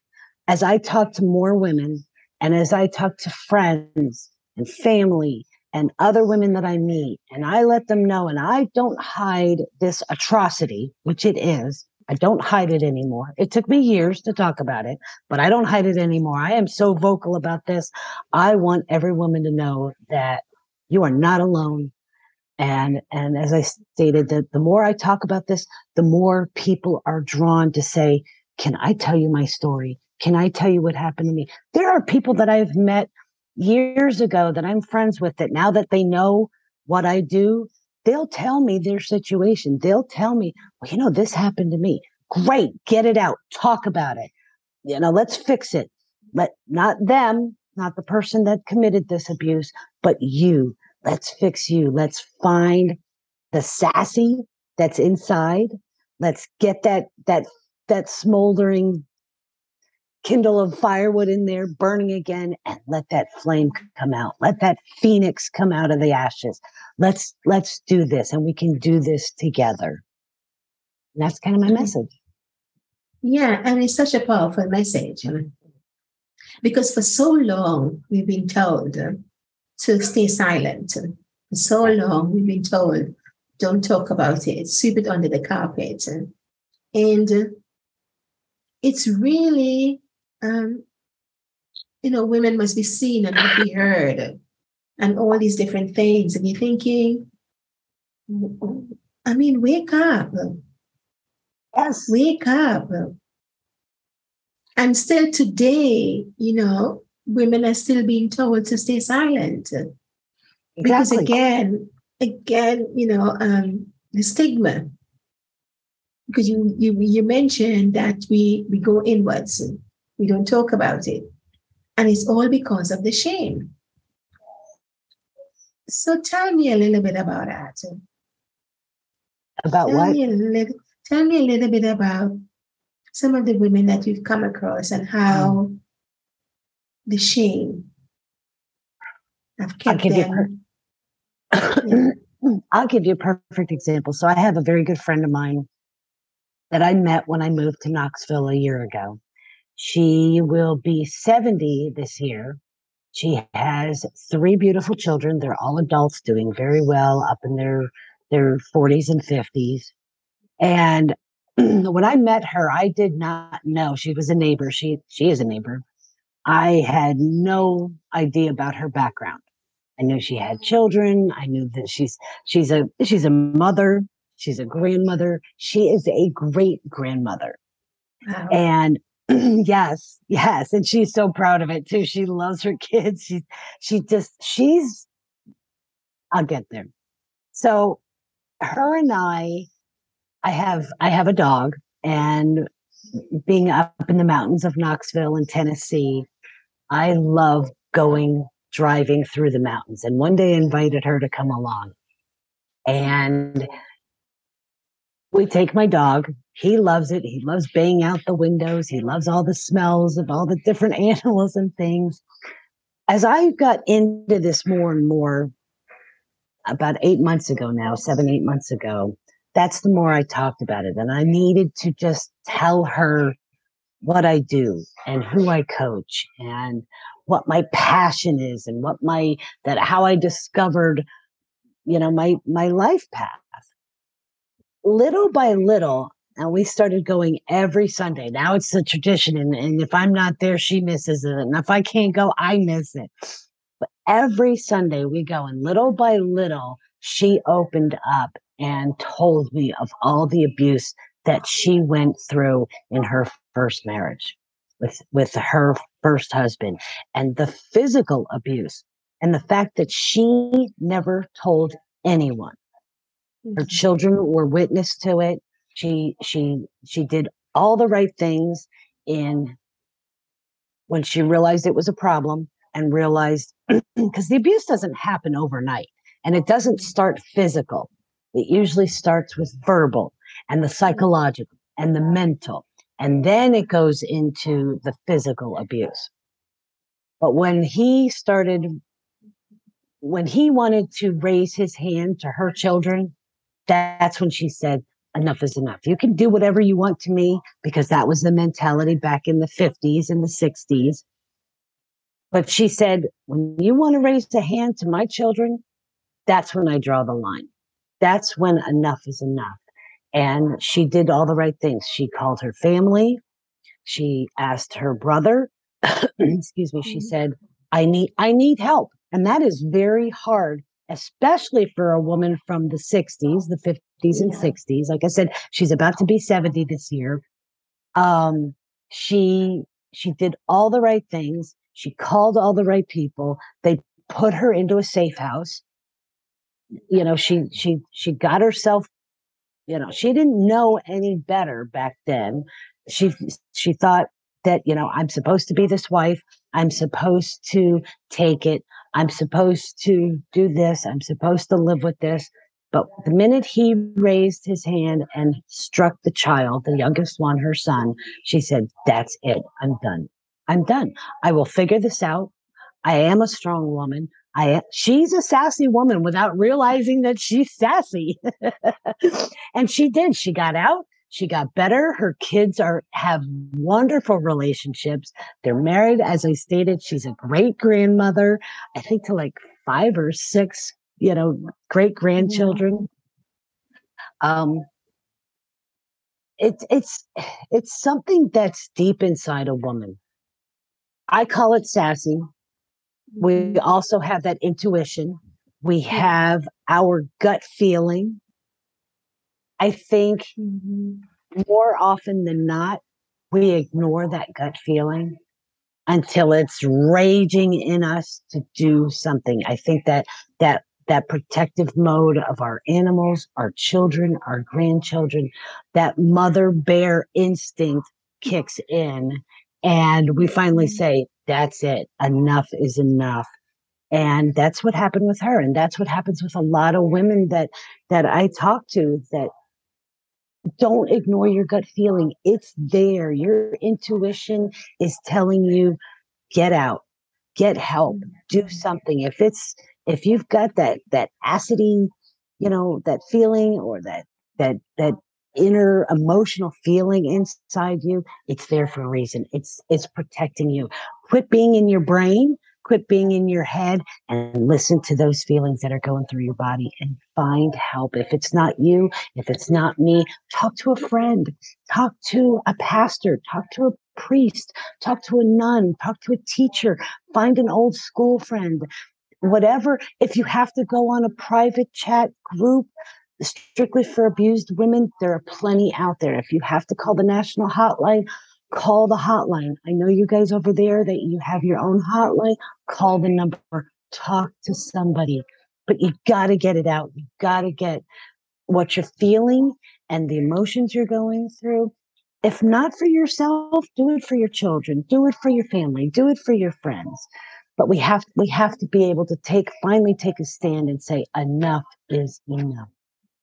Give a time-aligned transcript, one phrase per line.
[0.47, 2.05] as I talk to more women
[2.39, 7.45] and as I talk to friends and family and other women that I meet, and
[7.45, 12.41] I let them know, and I don't hide this atrocity, which it is, I don't
[12.41, 13.33] hide it anymore.
[13.37, 16.37] It took me years to talk about it, but I don't hide it anymore.
[16.37, 17.89] I am so vocal about this.
[18.31, 20.43] I want every woman to know that
[20.89, 21.91] you are not alone.
[22.57, 27.01] And and as I stated, that the more I talk about this, the more people
[27.05, 28.23] are drawn to say,
[28.57, 29.99] "Can I tell you my story?
[30.21, 31.47] Can I tell you what happened to me?
[31.73, 33.09] There are people that I've met
[33.55, 36.49] years ago that I'm friends with that now that they know
[36.85, 37.67] what I do,
[38.05, 39.79] they'll tell me their situation.
[39.81, 42.01] They'll tell me, well, you know, this happened to me.
[42.29, 42.71] Great.
[42.85, 43.37] Get it out.
[43.53, 44.31] Talk about it.
[44.83, 45.89] You know, let's fix it.
[46.33, 49.71] Let not them, not the person that committed this abuse,
[50.01, 50.75] but you.
[51.03, 51.91] Let's fix you.
[51.91, 52.97] Let's find
[53.51, 54.43] the sassy
[54.77, 55.69] that's inside.
[56.19, 57.45] Let's get that that
[57.87, 59.05] that smoldering
[60.25, 64.35] kindle of firewood in there burning again and let that flame come out.
[64.41, 66.59] Let that phoenix come out of the ashes.
[66.97, 70.03] Let's let's do this and we can do this together.
[71.13, 72.19] And that's kind of my message.
[73.21, 75.25] Yeah and it's such a powerful message
[76.61, 80.91] because for so long we've been told to stay silent.
[80.93, 83.13] For so long we've been told
[83.59, 84.67] don't talk about it.
[84.67, 86.03] Sweep it under the carpet.
[86.93, 87.55] And
[88.81, 90.01] it's really
[90.45, 90.83] um,
[92.03, 94.39] you know, women must be seen and not be heard,
[94.99, 96.35] and all these different things.
[96.35, 97.31] And you're thinking,
[99.25, 100.31] I mean, wake up.
[101.75, 102.05] Yes.
[102.07, 102.89] Wake up.
[104.77, 109.71] And still today, you know, women are still being told to stay silent.
[109.71, 110.83] Exactly.
[110.83, 111.89] Because again,
[112.21, 114.89] again, you know, um, the stigma.
[116.27, 119.61] Because you you you mentioned that we we go inwards
[120.17, 121.23] we don't talk about it.
[121.97, 123.71] And it's all because of the shame.
[125.87, 127.77] So tell me a little bit about that.
[129.63, 130.11] About tell what?
[130.11, 132.31] Me a little, tell me a little bit about
[133.13, 135.79] some of the women that you've come across and how mm.
[137.05, 137.91] the shame
[139.59, 140.65] have kept I'll them.
[141.51, 142.15] Per-
[142.71, 144.11] I'll give you a perfect example.
[144.11, 145.67] So I have a very good friend of mine
[146.71, 149.19] that I met when I moved to Knoxville a year ago.
[149.75, 152.57] She will be 70 this year.
[153.11, 155.39] She has three beautiful children.
[155.39, 157.89] They're all adults doing very well up in their
[158.31, 159.83] their 40s and 50s.
[160.59, 161.15] And
[161.57, 164.71] when I met her, I did not know she was a neighbor.
[164.71, 165.81] She she is a neighbor.
[166.45, 169.41] I had no idea about her background.
[169.99, 171.31] I knew she had children.
[171.35, 174.03] I knew that she's she's a she's a mother.
[174.35, 175.41] She's a grandmother.
[175.57, 177.57] She is a great grandmother.
[178.27, 178.47] Wow.
[178.51, 182.05] And yes, yes, and she's so proud of it too.
[182.05, 183.23] She loves her kids.
[183.23, 183.43] She
[183.79, 185.07] she just she's
[186.31, 186.85] I'll get there.
[187.51, 187.99] So
[188.61, 189.65] her and I
[190.43, 192.67] I have I have a dog and
[193.45, 196.23] being up in the mountains of Knoxville in Tennessee,
[196.89, 200.03] I love going driving through the mountains.
[200.03, 201.93] And one day I invited her to come along.
[202.85, 203.67] And
[205.35, 207.23] we take my dog he loves it.
[207.23, 208.87] He loves banging out the windows.
[208.87, 212.21] He loves all the smells of all the different animals and things.
[213.09, 215.51] As I got into this more and more,
[216.67, 219.15] about eight months ago now, seven, eight months ago,
[219.53, 220.95] that's the more I talked about it.
[220.95, 223.35] And I needed to just tell her
[224.01, 226.83] what I do and who I coach and
[227.25, 231.05] what my passion is and what my that how I discovered,
[231.83, 233.29] you know, my my life path.
[234.87, 238.29] Little by little, and we started going every Sunday.
[238.29, 239.35] Now it's a tradition.
[239.35, 241.31] And, and if I'm not there, she misses it.
[241.33, 243.09] And if I can't go, I miss it.
[243.79, 249.73] But every Sunday we go, and little by little, she opened up and told me
[249.81, 250.93] of all the abuse
[251.25, 253.25] that she went through in her
[253.55, 254.37] first marriage
[254.79, 256.79] with, with her first husband
[257.15, 258.83] and the physical abuse
[259.19, 261.73] and the fact that she never told
[262.05, 262.53] anyone.
[263.45, 263.67] Her mm-hmm.
[263.67, 265.39] children were witness to it.
[265.75, 268.67] She she she did all the right things
[269.05, 269.55] in
[270.87, 273.53] when she realized it was a problem and realized
[273.95, 275.89] because the abuse doesn't happen overnight
[276.23, 277.91] and it doesn't start physical.
[278.33, 280.13] It usually starts with verbal
[280.49, 282.65] and the psychological and the mental
[282.97, 286.09] and then it goes into the physical abuse.
[287.21, 288.81] But when he started
[289.99, 293.15] when he wanted to raise his hand to her children
[293.67, 294.83] that's when she said
[295.15, 295.79] enough is enough.
[295.85, 299.39] You can do whatever you want to me because that was the mentality back in
[299.39, 301.03] the 50s and the 60s.
[302.31, 305.63] But she said, when you want to raise a hand to my children,
[306.27, 307.47] that's when I draw the line.
[308.01, 309.57] That's when enough is enough.
[310.13, 311.85] And she did all the right things.
[311.87, 313.19] She called her family.
[313.83, 315.49] She asked her brother,
[316.19, 316.99] excuse me, she mm-hmm.
[316.99, 317.31] said,
[317.71, 318.89] I need, I need help.
[319.11, 324.33] And that is very hard especially for a woman from the 60s, the 50s and
[324.33, 324.89] 60s.
[324.89, 327.21] Like I said, she's about to be 70 this year.
[327.95, 328.53] Um,
[328.91, 329.63] she
[329.93, 331.55] she did all the right things.
[331.73, 333.37] She called all the right people.
[333.63, 335.61] They put her into a safe house.
[336.89, 338.87] You know, she she she got herself,
[339.67, 342.43] you know, she didn't know any better back then.
[342.89, 343.11] She
[343.53, 344.07] she thought
[344.43, 346.21] that, you know, I'm supposed to be this wife.
[346.53, 348.63] I'm supposed to take it.
[348.95, 350.85] I'm supposed to do this.
[350.85, 352.29] I'm supposed to live with this.
[352.71, 357.53] But the minute he raised his hand and struck the child, the youngest one, her
[357.53, 359.41] son, she said, That's it.
[359.61, 360.09] I'm done.
[360.47, 360.93] I'm done.
[361.23, 362.31] I will figure this out.
[362.83, 364.09] I am a strong woman.
[364.35, 368.17] I she's a sassy woman without realizing that she's sassy.
[369.55, 370.15] and she did.
[370.15, 370.85] She got out.
[371.15, 371.93] She got better.
[371.97, 373.21] Her kids are have
[373.53, 375.13] wonderful relationships.
[375.43, 376.83] They're married, as I stated.
[376.83, 378.39] She's a great grandmother.
[378.75, 381.37] I think to like five or six you know,
[381.69, 382.87] great grandchildren.
[384.21, 384.61] Um,
[386.37, 387.05] it's it's
[387.51, 389.97] it's something that's deep inside a woman.
[391.07, 392.19] I call it sassy.
[393.19, 393.59] We mm-hmm.
[393.59, 395.17] also have that intuition.
[395.61, 398.19] We have our gut feeling.
[399.59, 401.41] I think mm-hmm.
[401.47, 402.81] more often than not,
[403.31, 405.17] we ignore that gut feeling
[405.87, 409.41] until it's raging in us to do something.
[409.45, 410.05] I think that
[410.39, 415.29] that that protective mode of our animals, our children, our grandchildren,
[415.73, 417.87] that mother bear instinct
[418.21, 419.11] kicks in.
[419.63, 420.75] And we finally mm-hmm.
[420.75, 421.89] say, that's it.
[422.03, 423.27] Enough is enough.
[423.91, 425.39] And that's what happened with her.
[425.39, 427.49] And that's what happens with a lot of women that,
[427.89, 429.29] that I talk to that
[430.59, 432.13] don't ignore your gut feeling.
[432.23, 433.11] It's there.
[433.11, 435.77] Your intuition is telling you,
[436.31, 436.81] get out,
[437.35, 437.97] get help,
[438.29, 439.01] do something.
[439.01, 441.87] If it's, if you've got that that acidity,
[442.39, 444.05] you know, that feeling or that
[444.37, 444.93] that that
[445.35, 449.25] inner emotional feeling inside you, it's there for a reason.
[449.31, 450.69] It's it's protecting you.
[451.09, 455.61] Quit being in your brain, quit being in your head and listen to those feelings
[455.61, 457.95] that are going through your body and find help.
[457.95, 461.31] If it's not you, if it's not me, talk to a friend,
[461.71, 464.51] talk to a pastor, talk to a priest,
[464.81, 466.77] talk to a nun, talk to a teacher,
[467.13, 468.63] find an old school friend,
[469.19, 469.79] whatever.
[469.99, 472.65] If you have to go on a private chat group
[473.21, 476.15] strictly for abused women, there are plenty out there.
[476.15, 478.07] If you have to call the national hotline,
[478.53, 479.55] call the hotline.
[479.67, 482.35] I know you guys over there that you have your own hotline.
[482.69, 485.21] Call the number, talk to somebody,
[485.67, 486.91] but you got to get it out.
[486.95, 487.83] You got to get
[488.47, 489.53] what you're feeling
[489.89, 491.73] and the emotions you're going through.
[492.23, 496.07] If not for yourself, do it for your children, do it for your family, do
[496.07, 497.07] it for your friends
[497.57, 500.81] but we have we have to be able to take finally take a stand and
[500.81, 502.69] say enough is enough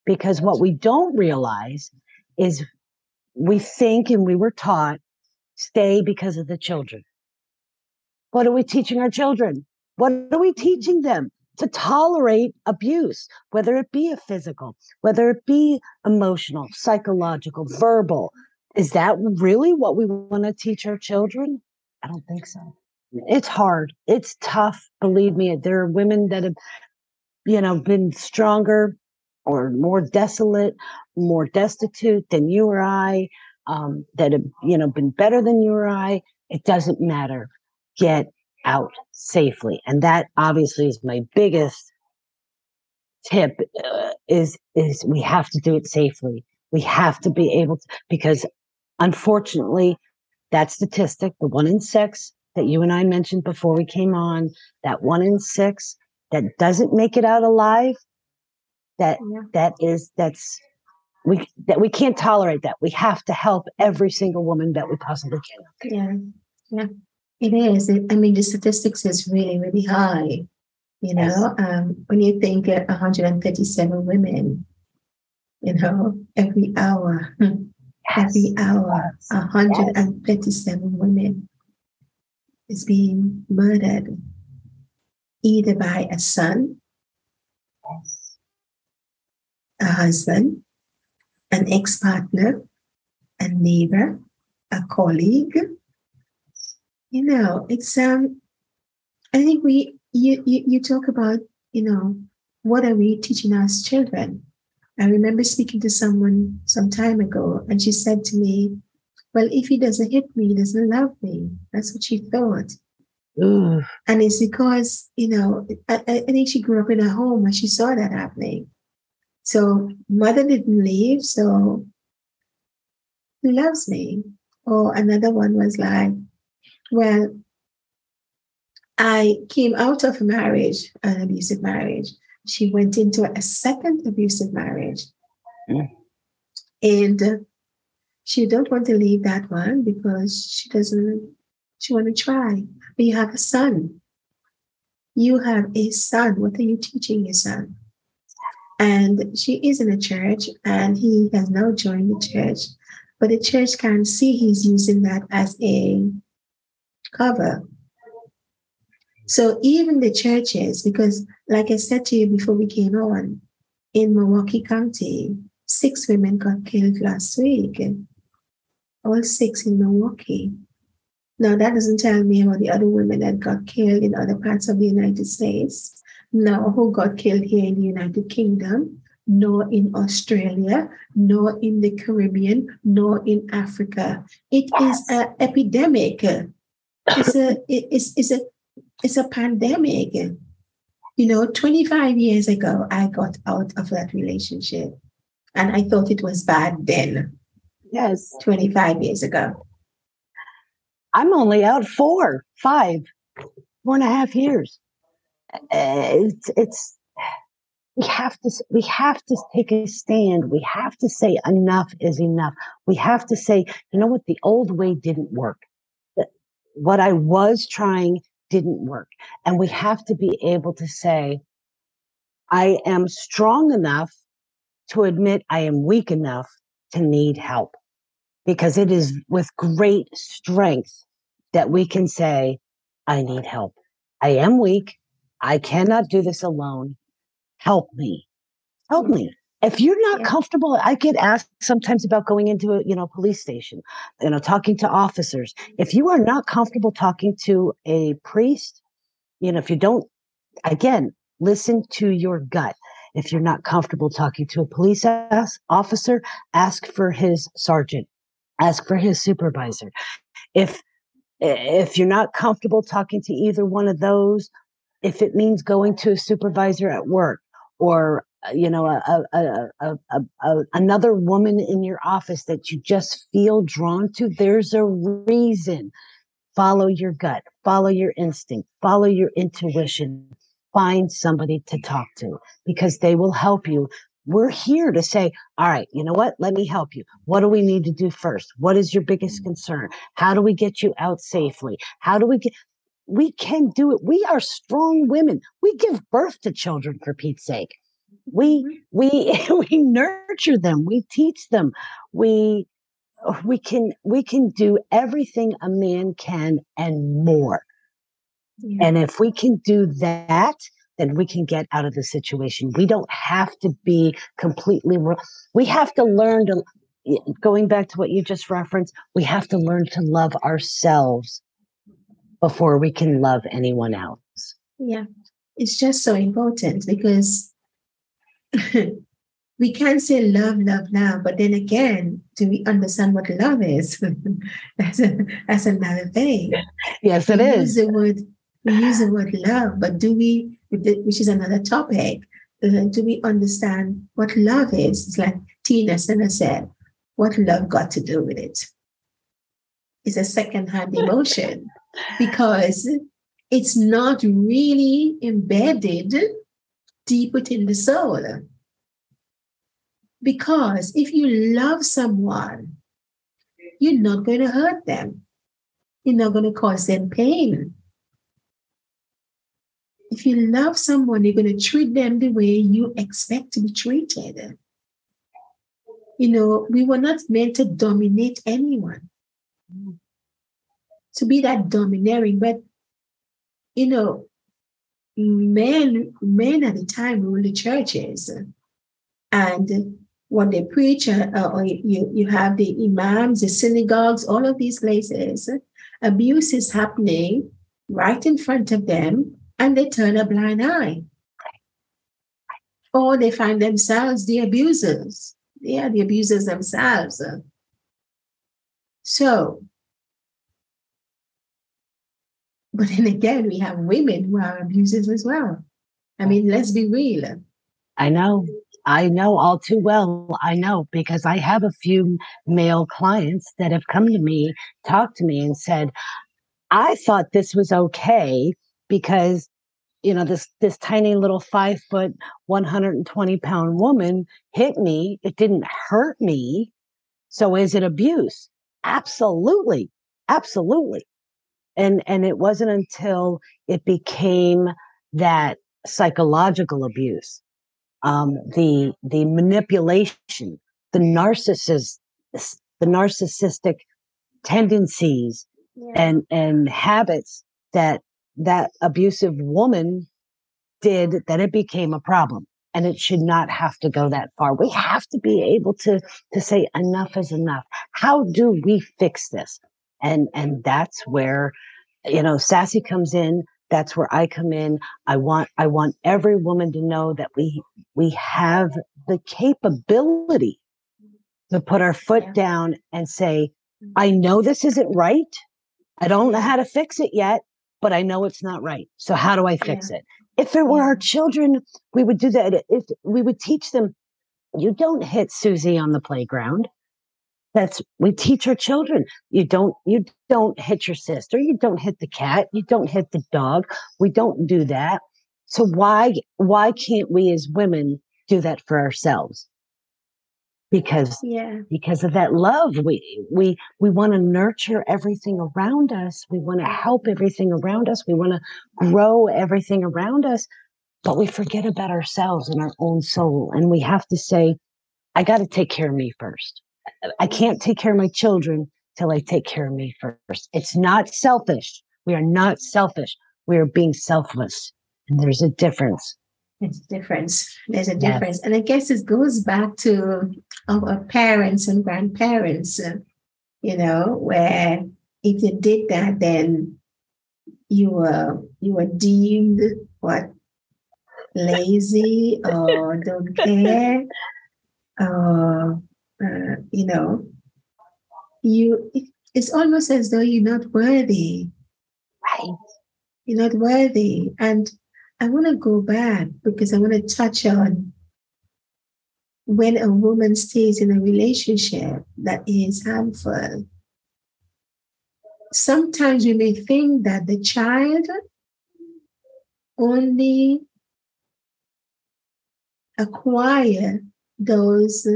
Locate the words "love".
110.90-111.14, 320.02-320.32, 323.22-323.42, 330.22-330.58, 330.58-330.86, 330.92-331.22, 333.30-333.62, 339.34-339.78, 344.36-344.72, 347.38-347.68, 361.54-361.84, 370.46-370.78, 512.32-512.78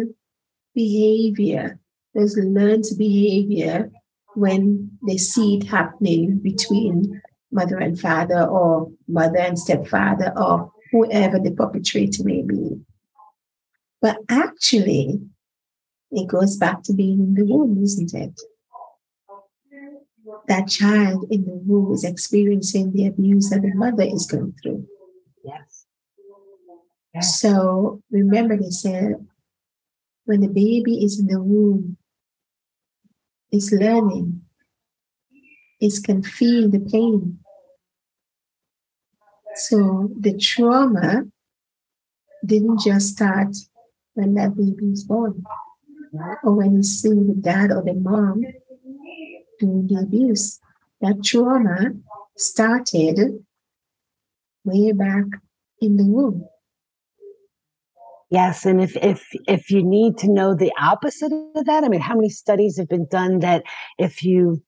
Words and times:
behavior, 0.77 1.81
those 2.15 2.37
learned 2.37 2.85
behavior 2.97 3.91
when 4.35 4.91
they 5.05 5.17
see 5.17 5.57
it 5.57 5.65
happening 5.65 6.39
between 6.39 7.21
mother 7.51 7.79
and 7.79 7.99
father 7.99 8.45
or 8.45 8.91
mother 9.09 9.39
and 9.39 9.59
stepfather 9.59 10.33
or 10.37 10.71
whoever 10.93 11.39
the 11.39 11.51
perpetrator 11.51 12.23
may 12.23 12.43
be. 12.43 12.79
But 14.01 14.19
actually, 14.29 15.21
it 16.13 16.29
goes 16.29 16.57
back 16.57 16.83
to 16.85 16.93
being 16.93 17.21
in 17.21 17.35
the 17.35 17.45
womb, 17.45 17.83
isn't 17.83 18.15
it? 18.15 18.39
That 20.49 20.69
child 20.69 21.27
in 21.31 21.45
the 21.45 21.59
womb 21.65 21.95
is 21.95 22.05
experiencing 22.05 22.93
the 22.93 23.07
abuse 23.07 23.49
that 23.51 23.63
the 23.63 23.75
mother 23.75 24.05
is 24.05 24.27
going 24.27 24.55
through. 24.63 24.87
Yes. 25.43 25.87
yes. 27.15 27.41
So 27.41 28.03
remember, 28.11 28.57
they 28.57 28.71
said 28.71 29.26
when 30.27 30.41
the 30.41 30.49
baby 30.49 31.05
is 31.05 31.19
in 31.19 31.29
the 31.29 31.41
womb, 31.41 31.97
is 33.51 33.73
learning, 33.73 34.43
is 35.81 36.01
can 36.01 36.23
feel 36.23 36.69
the 36.69 36.81
pain. 36.81 37.39
So 39.55 40.11
the 40.19 40.37
trauma 40.37 41.25
didn't 42.45 42.81
just 42.81 43.15
start 43.15 43.57
when 44.15 44.35
that 44.35 44.57
baby 44.57 44.93
is 44.93 45.05
born 45.05 45.45
or 46.43 46.55
when 46.55 46.77
he's 46.77 47.01
seeing 47.01 47.29
the 47.29 47.35
dad 47.35 47.71
or 47.71 47.83
the 47.83 47.95
mom 47.95 48.45
doing 49.59 49.87
the 49.87 50.01
abuse. 50.01 50.61
That 51.01 51.23
trauma 51.23 51.93
started 52.37 53.45
way 54.65 54.93
back 54.93 55.27
in 55.81 55.97
the 55.97 56.05
womb. 56.05 56.49
Yes, 58.31 58.67
and 58.67 58.81
if 58.81 58.97
if 58.97 59.25
if 59.47 59.71
you 59.71 59.85
need 59.85 60.19
to 60.19 60.31
know 60.31 60.55
the 60.55 60.73
opposite 60.81 61.33
of 61.55 61.65
that, 61.67 61.85
I 61.85 61.89
mean, 61.89 62.01
how 62.01 62.17
many 62.17 62.29
studies 62.29 62.77
have 62.77 62.89
been 62.89 63.07
done 63.07 63.39
that 63.39 63.63
if 63.99 64.25
you 64.25 64.63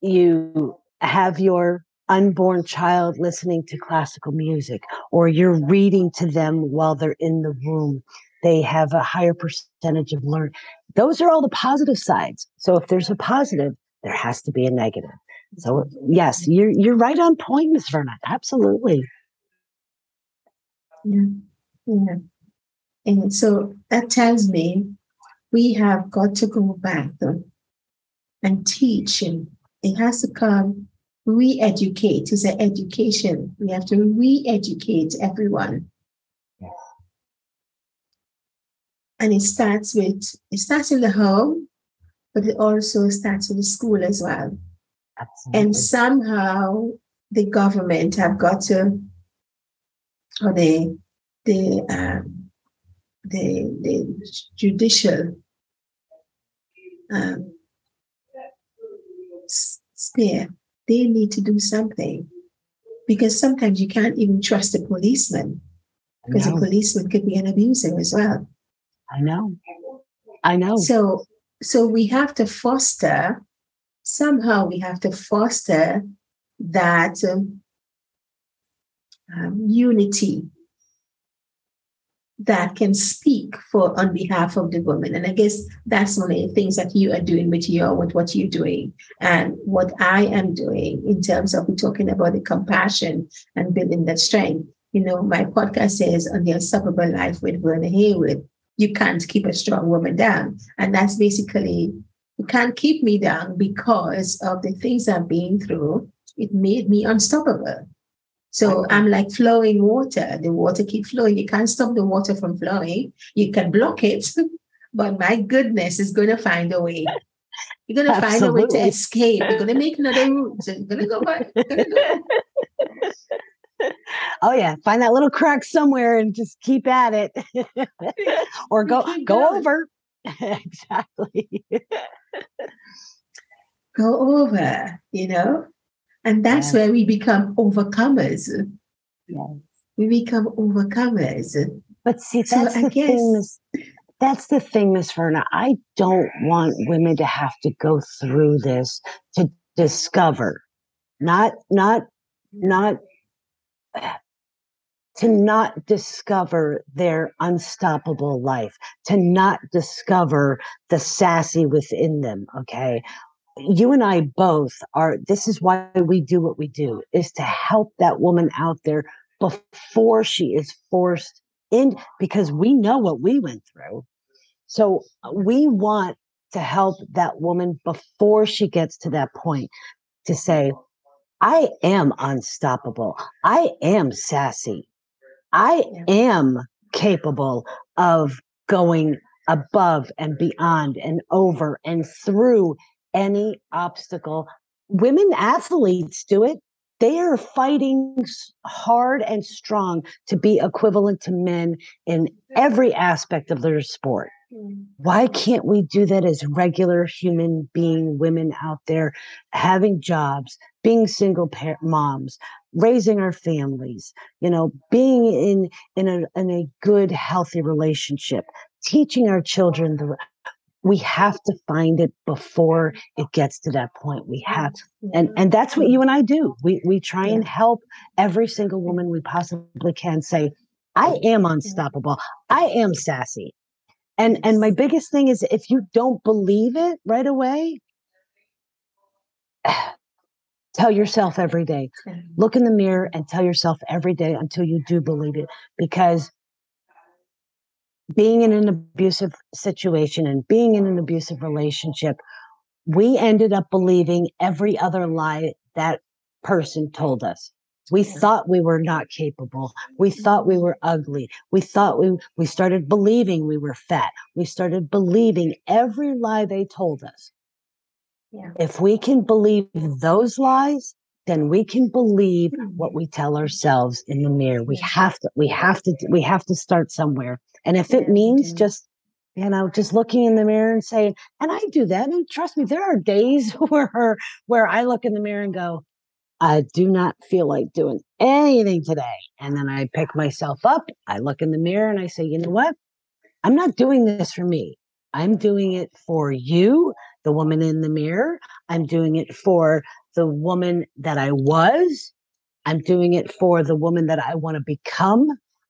you 0.00 0.74
have 1.00 1.38
your 1.38 1.84
unborn 2.08 2.64
child 2.64 3.18
listening 3.18 3.62
to 3.68 3.76
classical 3.76 4.32
music 4.32 4.82
or 5.12 5.28
you're 5.28 5.62
reading 5.66 6.10
to 6.12 6.26
them 6.26 6.70
while 6.70 6.94
they're 6.94 7.16
in 7.18 7.42
the 7.42 7.54
room 7.66 8.02
they 8.42 8.62
have 8.62 8.92
a 8.94 9.02
higher 9.02 9.34
percentage 9.34 10.12
of 10.12 10.24
learn 10.24 10.50
those 10.94 11.20
are 11.20 11.30
all 11.30 11.42
the 11.42 11.50
positive 11.50 11.98
sides. 11.98 12.48
So 12.56 12.76
if 12.76 12.86
there's 12.88 13.10
a 13.10 13.16
positive 13.16 13.74
there 14.02 14.14
has 14.14 14.40
to 14.42 14.52
be 14.52 14.64
a 14.64 14.70
negative. 14.70 15.10
So 15.58 15.84
yes 16.08 16.42
mm-hmm. 16.42 16.52
you're 16.52 16.70
you're 16.70 16.96
right 16.96 17.18
on 17.18 17.36
point 17.36 17.72
miss 17.72 17.90
verna 17.90 18.16
absolutely. 18.26 19.04
Yeah. 21.04 21.24
Yeah 21.86 22.14
and 23.08 23.32
so 23.32 23.74
that 23.88 24.10
tells 24.10 24.48
me 24.48 24.84
we 25.50 25.72
have 25.72 26.10
got 26.10 26.34
to 26.36 26.46
go 26.46 26.76
back 26.78 27.10
and 28.42 28.66
teach 28.66 29.22
and 29.22 29.48
it 29.82 29.96
has 29.96 30.20
to 30.20 30.28
come 30.28 30.88
re-educate. 31.24 32.32
It's 32.32 32.44
an 32.44 32.60
education. 32.60 33.54
We 33.58 33.70
have 33.70 33.86
to 33.86 34.02
re-educate 34.02 35.14
everyone. 35.20 35.90
And 39.20 39.32
it 39.32 39.42
starts 39.42 39.94
with 39.94 40.22
it 40.50 40.58
starts 40.58 40.92
in 40.92 41.00
the 41.00 41.10
home, 41.10 41.68
but 42.34 42.46
it 42.46 42.56
also 42.58 43.08
starts 43.08 43.48
with 43.48 43.58
the 43.58 43.64
school 43.64 44.04
as 44.04 44.22
well. 44.22 44.56
Absolutely. 45.18 45.60
And 45.60 45.76
somehow 45.76 46.90
the 47.30 47.46
government 47.46 48.14
have 48.14 48.38
got 48.38 48.60
to, 48.62 49.00
or 50.40 50.52
the 50.52 50.96
the 51.46 51.84
um, 51.90 52.47
the 53.28 53.76
the 53.80 54.30
judicial 54.56 55.36
um, 57.12 57.54
sphere 59.48 60.48
they 60.86 61.06
need 61.06 61.30
to 61.32 61.40
do 61.40 61.58
something 61.58 62.28
because 63.06 63.38
sometimes 63.38 63.80
you 63.80 63.88
can't 63.88 64.18
even 64.18 64.40
trust 64.40 64.74
a 64.74 64.80
policeman 64.80 65.60
because 66.26 66.46
a 66.46 66.52
policeman 66.52 67.08
could 67.08 67.24
be 67.24 67.36
an 67.36 67.46
abuser 67.46 67.98
as 67.98 68.12
well. 68.14 68.46
I 69.10 69.20
know. 69.20 69.56
I 70.44 70.56
know. 70.56 70.76
So 70.76 71.24
so 71.62 71.86
we 71.86 72.06
have 72.06 72.34
to 72.34 72.46
foster 72.46 73.42
somehow 74.02 74.66
we 74.66 74.78
have 74.78 75.00
to 75.00 75.10
foster 75.10 76.02
that 76.58 77.22
um, 77.24 77.60
um, 79.36 79.64
unity 79.66 80.48
that 82.38 82.76
can 82.76 82.94
speak 82.94 83.56
for 83.72 83.98
on 83.98 84.12
behalf 84.12 84.56
of 84.56 84.70
the 84.70 84.80
woman. 84.80 85.14
And 85.14 85.26
I 85.26 85.32
guess 85.32 85.60
that's 85.86 86.16
one 86.16 86.30
of 86.30 86.36
the 86.36 86.48
things 86.48 86.76
that 86.76 86.94
you 86.94 87.12
are 87.12 87.20
doing 87.20 87.50
with 87.50 87.68
your 87.68 87.94
with 87.94 88.14
what 88.14 88.34
you're 88.34 88.48
doing 88.48 88.92
and 89.20 89.54
what 89.64 89.92
I 90.00 90.26
am 90.26 90.54
doing 90.54 91.02
in 91.06 91.20
terms 91.20 91.54
of 91.54 91.68
talking 91.76 92.08
about 92.08 92.34
the 92.34 92.40
compassion 92.40 93.28
and 93.56 93.74
building 93.74 94.04
that 94.04 94.20
strength. 94.20 94.68
You 94.92 95.02
know, 95.02 95.22
my 95.22 95.44
podcast 95.44 95.92
says 95.92 96.28
on 96.32 96.44
the 96.44 96.52
unstoppable 96.52 97.12
life 97.12 97.42
with 97.42 97.62
Verna 97.62 97.88
Haywood, 97.88 98.48
you 98.76 98.92
can't 98.92 99.26
keep 99.26 99.44
a 99.44 99.52
strong 99.52 99.88
woman 99.88 100.16
down. 100.16 100.58
And 100.78 100.94
that's 100.94 101.16
basically 101.16 101.92
you 102.38 102.46
can't 102.46 102.76
keep 102.76 103.02
me 103.02 103.18
down 103.18 103.58
because 103.58 104.40
of 104.42 104.62
the 104.62 104.72
things 104.72 105.08
I've 105.08 105.28
been 105.28 105.58
through. 105.58 106.08
It 106.36 106.54
made 106.54 106.88
me 106.88 107.04
unstoppable. 107.04 107.88
So 108.58 108.84
I'm 108.90 109.06
like 109.06 109.30
flowing 109.30 109.84
water. 109.84 110.36
The 110.42 110.50
water 110.52 110.82
keeps 110.82 111.10
flowing. 111.10 111.38
You 111.38 111.46
can't 111.46 111.68
stop 111.68 111.94
the 111.94 112.04
water 112.04 112.34
from 112.34 112.58
flowing. 112.58 113.12
You 113.36 113.52
can 113.52 113.70
block 113.70 114.02
it, 114.02 114.28
but 114.92 115.16
my 115.16 115.36
goodness 115.42 116.00
it's 116.00 116.10
going 116.10 116.26
to 116.26 116.36
find 116.36 116.72
a 116.72 116.82
way. 116.82 117.06
You're 117.86 118.04
going 118.04 118.12
to 118.12 118.20
find 118.20 118.42
a 118.42 118.52
way 118.52 118.66
to 118.66 118.78
escape. 118.78 119.44
You're 119.48 119.58
going 119.58 119.68
to 119.68 119.74
make 119.74 119.96
another 120.00 120.34
route. 120.34 120.58
You're 120.66 120.80
going 120.86 120.98
to 120.98 121.06
go 121.14 121.20
back. 121.20 121.52
oh 124.42 124.52
yeah, 124.54 124.74
find 124.84 125.02
that 125.02 125.12
little 125.12 125.30
crack 125.30 125.62
somewhere 125.62 126.18
and 126.18 126.34
just 126.34 126.60
keep 126.60 126.88
at 126.88 127.14
it, 127.14 127.30
or 128.72 128.82
go 128.82 129.04
go 129.24 129.56
over. 129.56 129.88
exactly. 130.40 131.64
go 133.96 134.42
over. 134.42 135.00
You 135.12 135.28
know, 135.28 135.66
and 136.24 136.44
that's 136.44 136.72
where 136.72 136.90
we 136.90 137.04
become 137.04 137.54
overcomers. 137.56 138.48
Yes. 139.28 139.48
We 139.96 140.08
become 140.08 140.46
overcomers. 140.46 141.56
But 142.04 142.20
see, 142.20 142.42
that's 142.42 142.74
so 142.74 142.82
the 142.82 142.90
guess, 142.90 143.06
thing, 143.06 143.44
that's 144.20 144.46
the 144.48 144.60
thing, 144.60 144.92
Miss 144.92 145.12
Verna. 145.12 145.44
I 145.52 145.76
don't 145.96 146.30
want 146.42 146.74
women 146.88 147.16
to 147.16 147.24
have 147.24 147.54
to 147.62 147.72
go 147.80 148.00
through 148.20 148.58
this 148.58 149.00
to 149.34 149.50
discover, 149.76 150.62
not, 151.20 151.52
not, 151.70 152.02
not 152.52 152.96
to 155.16 155.28
not 155.28 155.84
discover 155.86 156.84
their 156.94 157.32
unstoppable 157.40 158.40
life, 158.40 158.76
to 159.06 159.16
not 159.16 159.58
discover 159.72 160.60
the 160.90 160.98
sassy 160.98 161.66
within 161.66 162.20
them. 162.20 162.46
Okay 162.56 163.02
you 163.58 163.92
and 163.92 164.02
I 164.02 164.22
both 164.22 164.72
are, 164.94 165.18
this 165.26 165.48
is 165.48 165.60
why 165.60 165.88
we 165.94 166.20
do 166.20 166.40
what 166.40 166.58
we 166.58 166.68
do, 166.68 167.02
is 167.12 167.32
to 167.32 167.42
help 167.42 167.92
that 167.98 168.20
woman 168.20 168.50
out 168.56 168.78
there 168.84 169.04
before 169.40 170.24
she 170.24 170.54
is 170.54 170.74
forced 170.90 171.40
in, 171.70 171.96
because 172.18 172.50
we 172.50 172.74
know 172.74 172.98
what 172.98 173.20
we 173.20 173.40
went 173.40 173.62
through. 173.72 174.04
So 174.66 175.02
uh, 175.22 175.30
we 175.32 175.66
want 175.66 176.16
to 176.52 176.60
help 176.60 176.96
that 177.12 177.40
woman 177.40 177.78
before 177.84 178.46
she 178.46 178.68
gets 178.68 178.96
to 178.98 179.10
that 179.10 179.34
point 179.34 179.70
to 180.26 180.34
say, 180.34 180.72
I 181.40 181.68
am 181.82 182.12
unstoppable. 182.18 183.18
I 183.44 183.70
am 183.82 184.12
sassy. 184.12 184.88
I 185.52 185.84
am 186.08 186.58
capable 186.92 187.66
of 187.96 188.40
going 188.66 189.18
above 189.46 190.10
and 190.18 190.36
beyond 190.36 190.96
and 190.96 191.22
over 191.30 191.78
and 191.84 192.06
through 192.24 192.76
any 193.14 193.60
obstacle. 193.72 194.46
Women 194.88 195.30
athletes 195.36 196.24
do 196.24 196.44
it. 196.44 196.58
They 197.00 197.18
are 197.18 197.36
fighting 197.36 198.24
hard 198.66 199.22
and 199.22 199.44
strong 199.44 200.02
to 200.26 200.36
be 200.36 200.58
equivalent 200.58 201.20
to 201.22 201.30
men 201.30 201.76
in 202.06 202.28
every 202.56 202.92
aspect 202.92 203.50
of 203.50 203.62
their 203.62 203.80
sport. 203.82 204.30
Why 204.96 205.26
can't 205.26 205.66
we 205.66 205.82
do 205.82 206.06
that 206.06 206.24
as 206.24 206.44
regular 206.46 207.04
human 207.04 207.68
being 207.74 208.18
women 208.18 208.52
out 208.62 208.78
there 208.86 209.12
having 209.52 210.00
jobs, 210.00 210.56
being 210.82 211.06
single 211.06 211.48
parent 211.48 211.82
moms, 211.82 212.38
raising 212.72 213.20
our 213.20 213.32
families, 213.32 214.14
you 214.40 214.48
know, 214.48 214.72
being 214.90 215.26
in 215.26 215.68
in 215.96 216.08
a 216.08 216.40
in 216.40 216.50
a 216.50 216.66
good 216.80 217.10
healthy 217.10 217.60
relationship, 217.60 218.46
teaching 218.82 219.28
our 219.28 219.42
children 219.42 219.98
the 219.98 220.16
we 220.82 220.98
have 220.98 221.34
to 221.42 221.54
find 221.66 222.00
it 222.00 222.12
before 222.26 222.94
it 223.16 223.26
gets 223.32 223.58
to 223.60 223.70
that 223.72 223.90
point. 223.94 224.28
We 224.28 224.44
have 224.46 224.74
and 225.12 225.30
and 225.36 225.50
that's 225.50 225.76
what 225.76 225.88
you 225.88 226.00
and 226.00 226.10
i 226.10 226.22
do. 226.22 226.54
We 226.62 226.80
we 226.84 227.00
try 227.00 227.26
and 227.26 227.46
help 227.46 227.80
every 228.16 228.46
single 228.46 228.82
woman 228.82 229.10
we 229.10 229.20
possibly 229.20 229.92
can 229.92 230.22
say 230.22 230.50
i 230.94 231.18
am 231.24 231.44
unstoppable. 231.44 232.18
I 232.48 232.64
am 232.64 232.94
sassy. 232.94 233.54
And 234.16 234.38
and 234.44 234.60
my 234.60 234.70
biggest 234.70 235.10
thing 235.10 235.28
is 235.28 235.44
if 235.50 235.70
you 235.70 235.82
don't 235.92 236.22
believe 236.24 236.76
it 236.76 236.98
right 237.04 237.26
away 237.26 237.80
tell 240.74 240.90
yourself 240.90 241.38
every 241.38 241.64
day. 241.64 241.90
Look 242.36 242.54
in 242.54 242.64
the 242.64 242.70
mirror 242.70 243.10
and 243.12 243.26
tell 243.26 243.44
yourself 243.44 243.78
every 243.88 244.14
day 244.14 244.34
until 244.34 244.64
you 244.64 244.82
do 244.86 245.00
believe 245.00 245.36
it 245.36 245.46
because 245.76 246.30
being 248.14 248.42
in 248.42 248.52
an 248.52 248.68
abusive 248.68 249.34
situation 249.54 250.26
and 250.26 250.46
being 250.48 250.74
in 250.74 250.86
an 250.86 250.98
abusive 250.98 251.42
relationship, 251.42 252.16
we 252.86 253.18
ended 253.18 253.52
up 253.52 253.70
believing 253.70 254.28
every 254.40 254.78
other 254.78 255.06
lie 255.06 255.52
that 255.74 256.00
person 256.42 256.90
told 256.90 257.22
us. 257.22 257.52
We 257.90 258.02
thought 258.02 258.48
we 258.48 258.60
were 258.60 258.80
not 258.80 259.08
capable. 259.08 259.72
We 259.98 260.10
thought 260.10 260.46
we 260.46 260.54
mm-hmm. 260.54 260.62
were 260.62 260.78
ugly. 260.82 261.30
We 261.50 261.60
thought 261.60 261.98
we 261.98 262.18
we 262.36 262.46
started 262.46 262.88
believing 262.88 263.46
we 263.46 263.56
were 263.56 263.74
fat. 263.74 264.12
We 264.34 264.44
started 264.44 264.90
believing 264.90 265.54
every 265.66 266.14
lie 266.14 266.44
they 266.44 266.66
told 266.66 267.02
us. 267.02 267.32
Yeah. 268.30 268.50
If 268.58 268.80
we 268.80 268.98
can 268.98 269.22
believe 269.22 269.68
those 269.72 270.38
lies, 270.38 270.94
then 271.26 271.48
we 271.48 271.64
can 271.64 271.88
believe 271.88 272.50
mm-hmm. 272.50 272.76
what 272.76 272.94
we 272.94 273.06
tell 273.06 273.36
ourselves 273.36 274.02
in 274.06 274.22
the 274.22 274.30
mirror. 274.30 274.62
We 274.62 274.76
have 274.76 275.18
to 275.20 275.30
we 275.34 275.48
have 275.48 275.82
to 275.82 275.94
we 276.10 276.20
have 276.22 276.44
to 276.46 276.54
start 276.54 276.90
somewhere. 276.90 277.40
And 277.64 277.76
if 277.76 277.92
it 277.92 278.08
means 278.08 278.52
just, 278.52 278.88
you 279.34 279.48
know, 279.48 279.68
just 279.68 279.92
looking 279.92 280.24
in 280.24 280.34
the 280.34 280.44
mirror 280.44 280.72
and 280.72 280.84
saying, 280.84 281.14
and 281.40 281.52
I 281.52 281.60
do 281.70 281.86
that. 281.86 282.08
And 282.08 282.28
trust 282.30 282.56
me, 282.56 282.64
there 282.64 282.82
are 282.82 282.98
days 282.98 283.52
where 283.68 284.16
where 284.46 284.66
I 284.66 284.84
look 284.84 285.04
in 285.04 285.14
the 285.14 285.20
mirror 285.20 285.42
and 285.42 285.54
go, 285.54 285.84
I 286.40 286.64
do 286.72 286.88
not 286.88 287.16
feel 287.28 287.48
like 287.48 287.72
doing 287.74 288.00
anything 288.20 288.84
today. 288.84 289.02
And 289.40 289.56
then 289.56 289.68
I 289.68 289.88
pick 289.92 290.14
myself 290.14 290.60
up, 290.64 290.88
I 291.06 291.18
look 291.18 291.42
in 291.42 291.50
the 291.50 291.58
mirror 291.58 291.90
and 291.90 291.98
I 291.98 292.06
say, 292.06 292.24
you 292.24 292.38
know 292.38 292.50
what? 292.50 292.74
I'm 293.44 293.54
not 293.54 293.76
doing 293.76 294.04
this 294.04 294.32
for 294.32 294.44
me. 294.44 294.76
I'm 295.14 295.36
doing 295.36 295.72
it 295.72 295.90
for 296.06 296.30
you, 296.30 296.92
the 297.24 297.32
woman 297.32 297.62
in 297.62 297.80
the 297.80 297.88
mirror. 297.88 298.38
I'm 298.68 298.84
doing 298.84 299.16
it 299.16 299.34
for 299.34 299.82
the 300.14 300.26
woman 300.26 300.84
that 300.98 301.18
I 301.18 301.32
was. 301.32 302.12
I'm 302.66 302.80
doing 302.80 303.14
it 303.14 303.32
for 303.32 303.62
the 303.62 303.76
woman 303.76 304.06
that 304.06 304.18
I 304.18 304.34
want 304.34 304.56
to 304.56 304.62
become. 304.64 305.26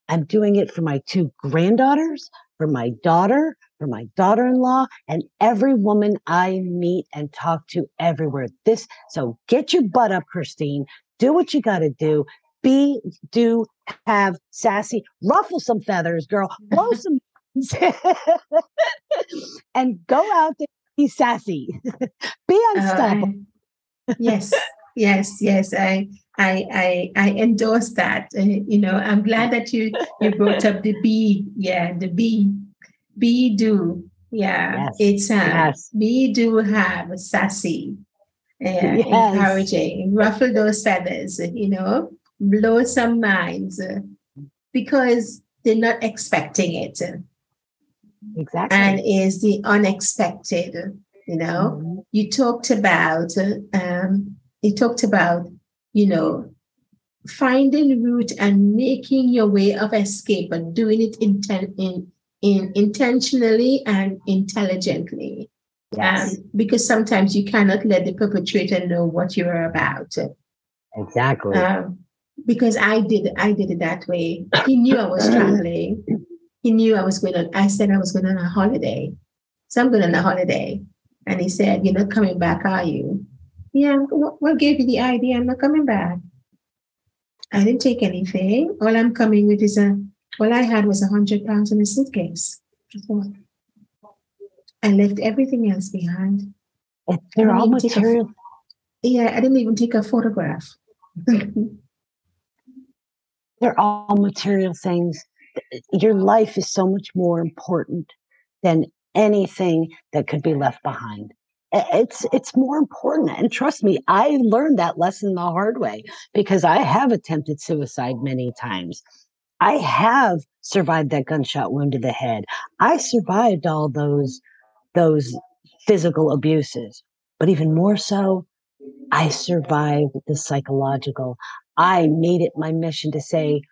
I'm 0.09 0.25
doing 0.25 0.57
it 0.57 0.73
for 0.73 0.83
my 0.83 1.01
two 1.07 1.33
granddaughters, 1.38 2.31
for 2.57 2.66
my 2.66 2.90
daughter, 3.03 3.57
for 3.79 3.87
my 3.87 4.07
daughter 4.16 4.47
in 4.47 4.55
law, 4.55 4.87
and 5.07 5.25
every 5.40 5.75
woman 5.75 6.14
I 6.26 6.61
meet 6.64 7.07
and 7.14 7.33
talk 7.33 7.66
to 7.68 7.87
everywhere. 7.99 8.49
This, 8.64 8.87
so 9.11 9.39
get 9.49 9.72
your 9.72 9.85
butt 9.85 10.12
up, 10.12 10.24
Christine. 10.26 10.85
Do 11.18 11.33
what 11.33 11.55
you 11.55 11.61
got 11.61 11.80
to 11.80 11.91
do. 11.91 12.24
Be, 12.62 13.01
do, 13.30 13.66
have 14.07 14.37
sassy, 14.51 15.05
ruffle 15.22 15.61
some 15.61 15.80
feathers, 15.80 16.26
girl, 16.26 16.49
blow 16.61 16.93
some, 16.95 17.20
and 19.74 19.99
go 20.07 20.28
out 20.35 20.55
there, 20.59 20.66
be 20.97 21.09
sassy, 21.09 21.68
be 22.49 22.64
unstoppable. 22.74 23.33
Uh, 24.09 24.14
yes, 24.18 24.53
yes, 24.97 25.39
yes. 25.41 25.72
I, 25.74 26.09
I, 26.39 26.66
I, 26.72 27.12
I 27.16 27.30
endorse 27.30 27.91
that. 27.95 28.28
Uh, 28.36 28.43
you 28.43 28.78
know, 28.78 28.93
I'm 28.93 29.22
glad 29.22 29.53
that 29.53 29.72
you 29.72 29.93
you 30.20 30.30
brought 30.30 30.64
up 30.64 30.82
the 30.82 30.95
be. 31.03 31.45
Yeah, 31.57 31.93
the 31.99 32.07
be, 32.07 32.53
be 33.18 33.57
do. 33.57 34.09
Yeah, 34.30 34.84
yes. 34.84 34.97
it's 35.01 35.30
uh, 35.30 35.34
yes. 35.34 35.91
do 36.32 36.57
have 36.59 37.18
sassy, 37.18 37.97
yeah, 38.61 38.97
yes. 38.97 39.07
encouraging, 39.07 40.14
ruffle 40.14 40.53
those 40.53 40.82
feathers. 40.82 41.41
You 41.41 41.70
know, 41.70 42.11
blow 42.39 42.84
some 42.84 43.20
minds 43.20 43.80
uh, 43.80 44.01
because 44.72 45.43
they're 45.64 45.74
not 45.74 46.05
expecting 46.05 46.74
it. 46.74 47.01
Exactly, 48.36 48.78
and 48.78 49.01
is 49.05 49.41
the 49.43 49.61
unexpected. 49.64 50.74
You 51.26 51.36
know, 51.36 51.80
mm-hmm. 51.82 51.99
you 52.12 52.30
talked 52.30 52.70
about. 52.70 53.32
Um, 53.72 54.36
you 54.61 54.74
talked 54.74 55.05
about 55.05 55.49
you 55.93 56.07
know, 56.07 56.51
finding 57.26 58.03
route 58.03 58.32
and 58.39 58.74
making 58.74 59.28
your 59.28 59.47
way 59.47 59.74
of 59.74 59.93
escape, 59.93 60.51
but 60.51 60.74
doing 60.74 61.03
it 61.03 61.18
inten- 61.20 61.74
in, 61.78 62.11
in 62.43 62.72
intentionally 62.74 63.82
and 63.86 64.20
intelligently. 64.26 65.51
Yes. 65.97 66.36
Um, 66.36 66.45
because 66.55 66.86
sometimes 66.86 67.34
you 67.34 67.45
cannot 67.45 67.84
let 67.84 68.05
the 68.05 68.12
perpetrator 68.12 68.86
know 68.86 69.05
what 69.05 69.36
you're 69.36 69.64
about. 69.64 70.14
Exactly. 70.97 71.57
Um, 71.57 71.99
because 72.47 72.76
I 72.76 73.01
did 73.01 73.30
I 73.36 73.53
did 73.53 73.70
it 73.70 73.78
that 73.80 74.07
way. 74.07 74.47
He 74.66 74.76
knew 74.76 74.97
I 74.97 75.07
was 75.07 75.28
traveling. 75.28 76.05
He 76.62 76.72
knew 76.72 76.95
I 76.97 77.05
was 77.05 77.18
going 77.18 77.34
on. 77.34 77.51
I 77.55 77.68
said 77.68 77.91
I 77.91 77.99
was 77.99 78.12
going 78.12 78.26
on 78.26 78.36
a 78.36 78.49
holiday. 78.49 79.12
So 79.68 79.80
I'm 79.80 79.91
going 79.91 80.03
on 80.03 80.14
a 80.14 80.22
holiday. 80.22 80.82
And 81.26 81.41
he 81.41 81.49
said, 81.49 81.84
You're 81.84 81.95
not 81.95 82.11
coming 82.11 82.39
back, 82.39 82.64
are 82.64 82.84
you? 82.84 83.24
Yeah, 83.79 83.97
what 84.11 84.59
gave 84.59 84.81
you 84.81 84.87
the 84.87 84.99
idea? 84.99 85.37
I'm 85.37 85.47
not 85.47 85.61
coming 85.61 85.85
back. 85.85 86.18
I 87.53 87.62
didn't 87.62 87.81
take 87.81 88.03
anything. 88.03 88.76
All 88.81 88.97
I'm 88.97 89.14
coming 89.14 89.47
with 89.47 89.62
is 89.62 89.79
a 89.79 89.97
all 90.41 90.53
I 90.53 90.62
had 90.62 90.87
was 90.87 91.01
a 91.01 91.07
hundred 91.07 91.47
pounds 91.47 91.70
in 91.70 91.81
a 91.81 91.87
suitcase. 91.87 92.61
I 94.83 94.89
left 94.89 95.20
everything 95.20 95.70
else 95.70 95.91
behind. 95.91 96.55
They're 97.37 97.55
all 97.55 97.68
material. 97.68 98.26
A, 99.05 99.09
yeah, 99.09 99.33
I 99.37 99.41
didn't 99.41 99.59
even 99.59 99.76
take 99.76 99.95
a 99.95 100.03
photograph. 100.03 100.66
They're 103.61 103.79
all 103.79 104.16
material 104.16 104.74
things. 104.74 105.24
Your 105.93 106.14
life 106.14 106.59
is 106.59 106.70
so 106.70 106.87
much 106.87 107.09
more 107.14 107.41
important 107.41 108.12
than 108.62 108.87
anything 109.14 109.93
that 110.12 110.26
could 110.29 110.43
be 110.43 110.55
left 110.55 110.83
behind. 110.83 111.33
It's 111.73 112.25
it's 112.33 112.57
more 112.57 112.79
important. 112.79 113.31
And 113.39 113.53
trust 113.53 113.85
me, 113.85 113.99
I 114.09 114.39
learned 114.41 114.79
that 114.79 114.99
lesson 114.99 115.35
the 115.35 115.43
hard 115.43 115.79
way 115.79 116.03
because 116.33 116.64
I 116.64 116.79
have 116.79 117.12
attempted 117.12 117.61
suicide 117.61 118.16
many 118.23 118.53
times. 118.59 119.03
I 119.61 119.75
have 119.75 120.41
survived 120.62 121.11
that 121.11 121.27
gunshot 121.27 121.73
wound 121.73 121.93
to 121.93 121.99
the 121.99 122.12
head. 122.12 122.45
I 122.81 122.97
survived 122.97 123.66
all 123.66 123.89
those 123.91 124.41
those 124.95 125.37
physical 125.87 126.31
abuses. 126.33 127.03
But 127.39 127.49
even 127.49 127.75
more 127.75 127.97
so, 127.97 128.47
I 129.12 129.29
survived 129.29 130.16
the 130.27 130.37
psychological. 130.37 131.37
I 131.77 132.09
made 132.09 132.41
it 132.41 132.53
my 132.57 132.73
mission 132.73 133.12
to 133.12 133.21
say, 133.21 133.62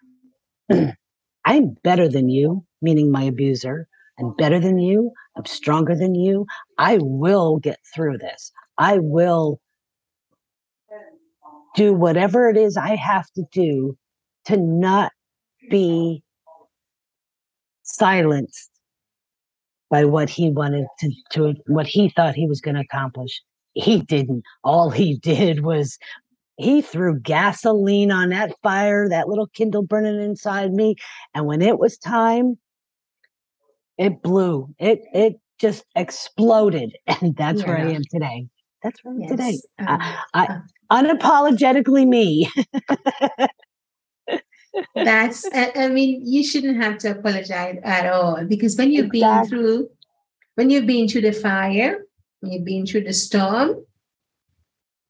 I'm 1.44 1.76
better 1.82 2.08
than 2.08 2.28
you, 2.28 2.64
meaning 2.82 3.10
my 3.10 3.24
abuser. 3.24 3.88
I'm 4.18 4.34
better 4.36 4.58
than 4.58 4.78
you. 4.78 5.12
I'm 5.36 5.44
stronger 5.44 5.94
than 5.94 6.14
you. 6.14 6.46
I 6.78 6.98
will 7.00 7.58
get 7.58 7.78
through 7.94 8.18
this. 8.18 8.52
I 8.78 8.98
will 8.98 9.60
do 11.74 11.92
whatever 11.92 12.48
it 12.48 12.56
is 12.56 12.76
I 12.76 12.96
have 12.96 13.26
to 13.32 13.44
do 13.52 13.96
to 14.46 14.56
not 14.56 15.12
be 15.70 16.22
silenced 17.82 18.70
by 19.90 20.04
what 20.04 20.30
he 20.30 20.50
wanted 20.50 20.86
to, 21.00 21.10
to 21.32 21.54
what 21.66 21.86
he 21.86 22.08
thought 22.08 22.34
he 22.34 22.46
was 22.46 22.60
going 22.60 22.74
to 22.74 22.80
accomplish. 22.80 23.42
He 23.74 24.00
didn't. 24.00 24.42
All 24.64 24.90
he 24.90 25.18
did 25.22 25.62
was 25.62 25.98
he 26.56 26.80
threw 26.80 27.20
gasoline 27.20 28.10
on 28.10 28.30
that 28.30 28.54
fire, 28.62 29.08
that 29.08 29.28
little 29.28 29.48
kindle 29.48 29.82
burning 29.82 30.22
inside 30.22 30.72
me. 30.72 30.96
And 31.34 31.46
when 31.46 31.60
it 31.60 31.78
was 31.78 31.98
time, 31.98 32.58
it 33.98 34.22
blew. 34.22 34.74
It 34.78 35.02
it 35.12 35.40
just 35.58 35.84
exploded. 35.94 36.96
And 37.20 37.36
that's 37.36 37.62
yeah. 37.62 37.66
where 37.66 37.78
I 37.78 37.92
am 37.92 38.02
today. 38.10 38.48
That's 38.82 39.02
where 39.02 39.14
I 39.14 39.16
am 39.16 39.22
yes. 39.22 39.30
today. 39.30 39.58
Um, 39.78 39.86
I, 39.88 40.18
I 40.34 40.44
uh, 40.44 40.60
unapologetically 40.92 42.06
me. 42.06 42.50
That's, 44.94 45.48
I 45.54 45.88
mean, 45.88 46.20
you 46.24 46.44
shouldn't 46.44 46.82
have 46.82 46.98
to 46.98 47.12
apologize 47.12 47.78
at 47.82 48.12
all 48.12 48.44
because 48.44 48.76
when 48.76 48.92
you've 48.92 49.06
exactly. 49.06 49.20
been 49.20 49.48
through, 49.48 49.88
when 50.56 50.70
you've 50.70 50.86
been 50.86 51.08
through 51.08 51.22
the 51.22 51.32
fire, 51.32 52.04
when 52.40 52.52
you've 52.52 52.64
been 52.64 52.86
through 52.86 53.04
the 53.04 53.12
storm, 53.12 53.84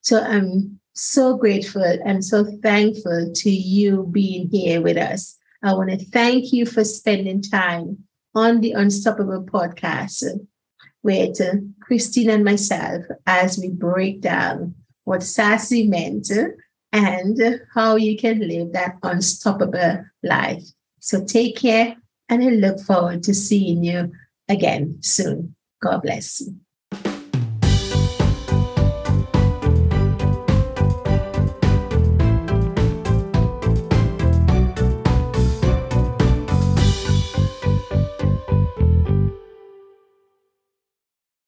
So 0.00 0.20
I'm 0.20 0.78
so 0.94 1.36
grateful 1.36 1.82
and 1.82 2.24
so 2.24 2.44
thankful 2.62 3.32
to 3.34 3.50
you 3.50 4.08
being 4.10 4.48
here 4.50 4.80
with 4.80 4.96
us. 4.96 5.36
I 5.62 5.74
want 5.74 5.90
to 5.90 5.98
thank 5.98 6.52
you 6.52 6.64
for 6.64 6.84
spending 6.84 7.42
time 7.42 7.98
on 8.34 8.60
the 8.60 8.72
Unstoppable 8.72 9.44
podcast 9.44 10.24
with 11.02 11.38
Christine 11.80 12.30
and 12.30 12.44
myself 12.44 13.04
as 13.26 13.58
we 13.58 13.70
break 13.70 14.20
down 14.20 14.74
what 15.04 15.22
sassy 15.22 15.86
meant 15.86 16.30
and 16.92 17.38
how 17.74 17.96
you 17.96 18.16
can 18.16 18.40
live 18.40 18.72
that 18.72 18.96
unstoppable 19.02 20.04
life. 20.22 20.64
So 20.98 21.24
take 21.24 21.56
care 21.56 21.96
and 22.28 22.42
I 22.42 22.48
look 22.48 22.80
forward 22.80 23.22
to 23.24 23.34
seeing 23.34 23.82
you 23.82 24.12
again 24.48 24.98
soon. 25.00 25.54
God 25.82 26.02
bless 26.02 26.40
you. 26.40 26.56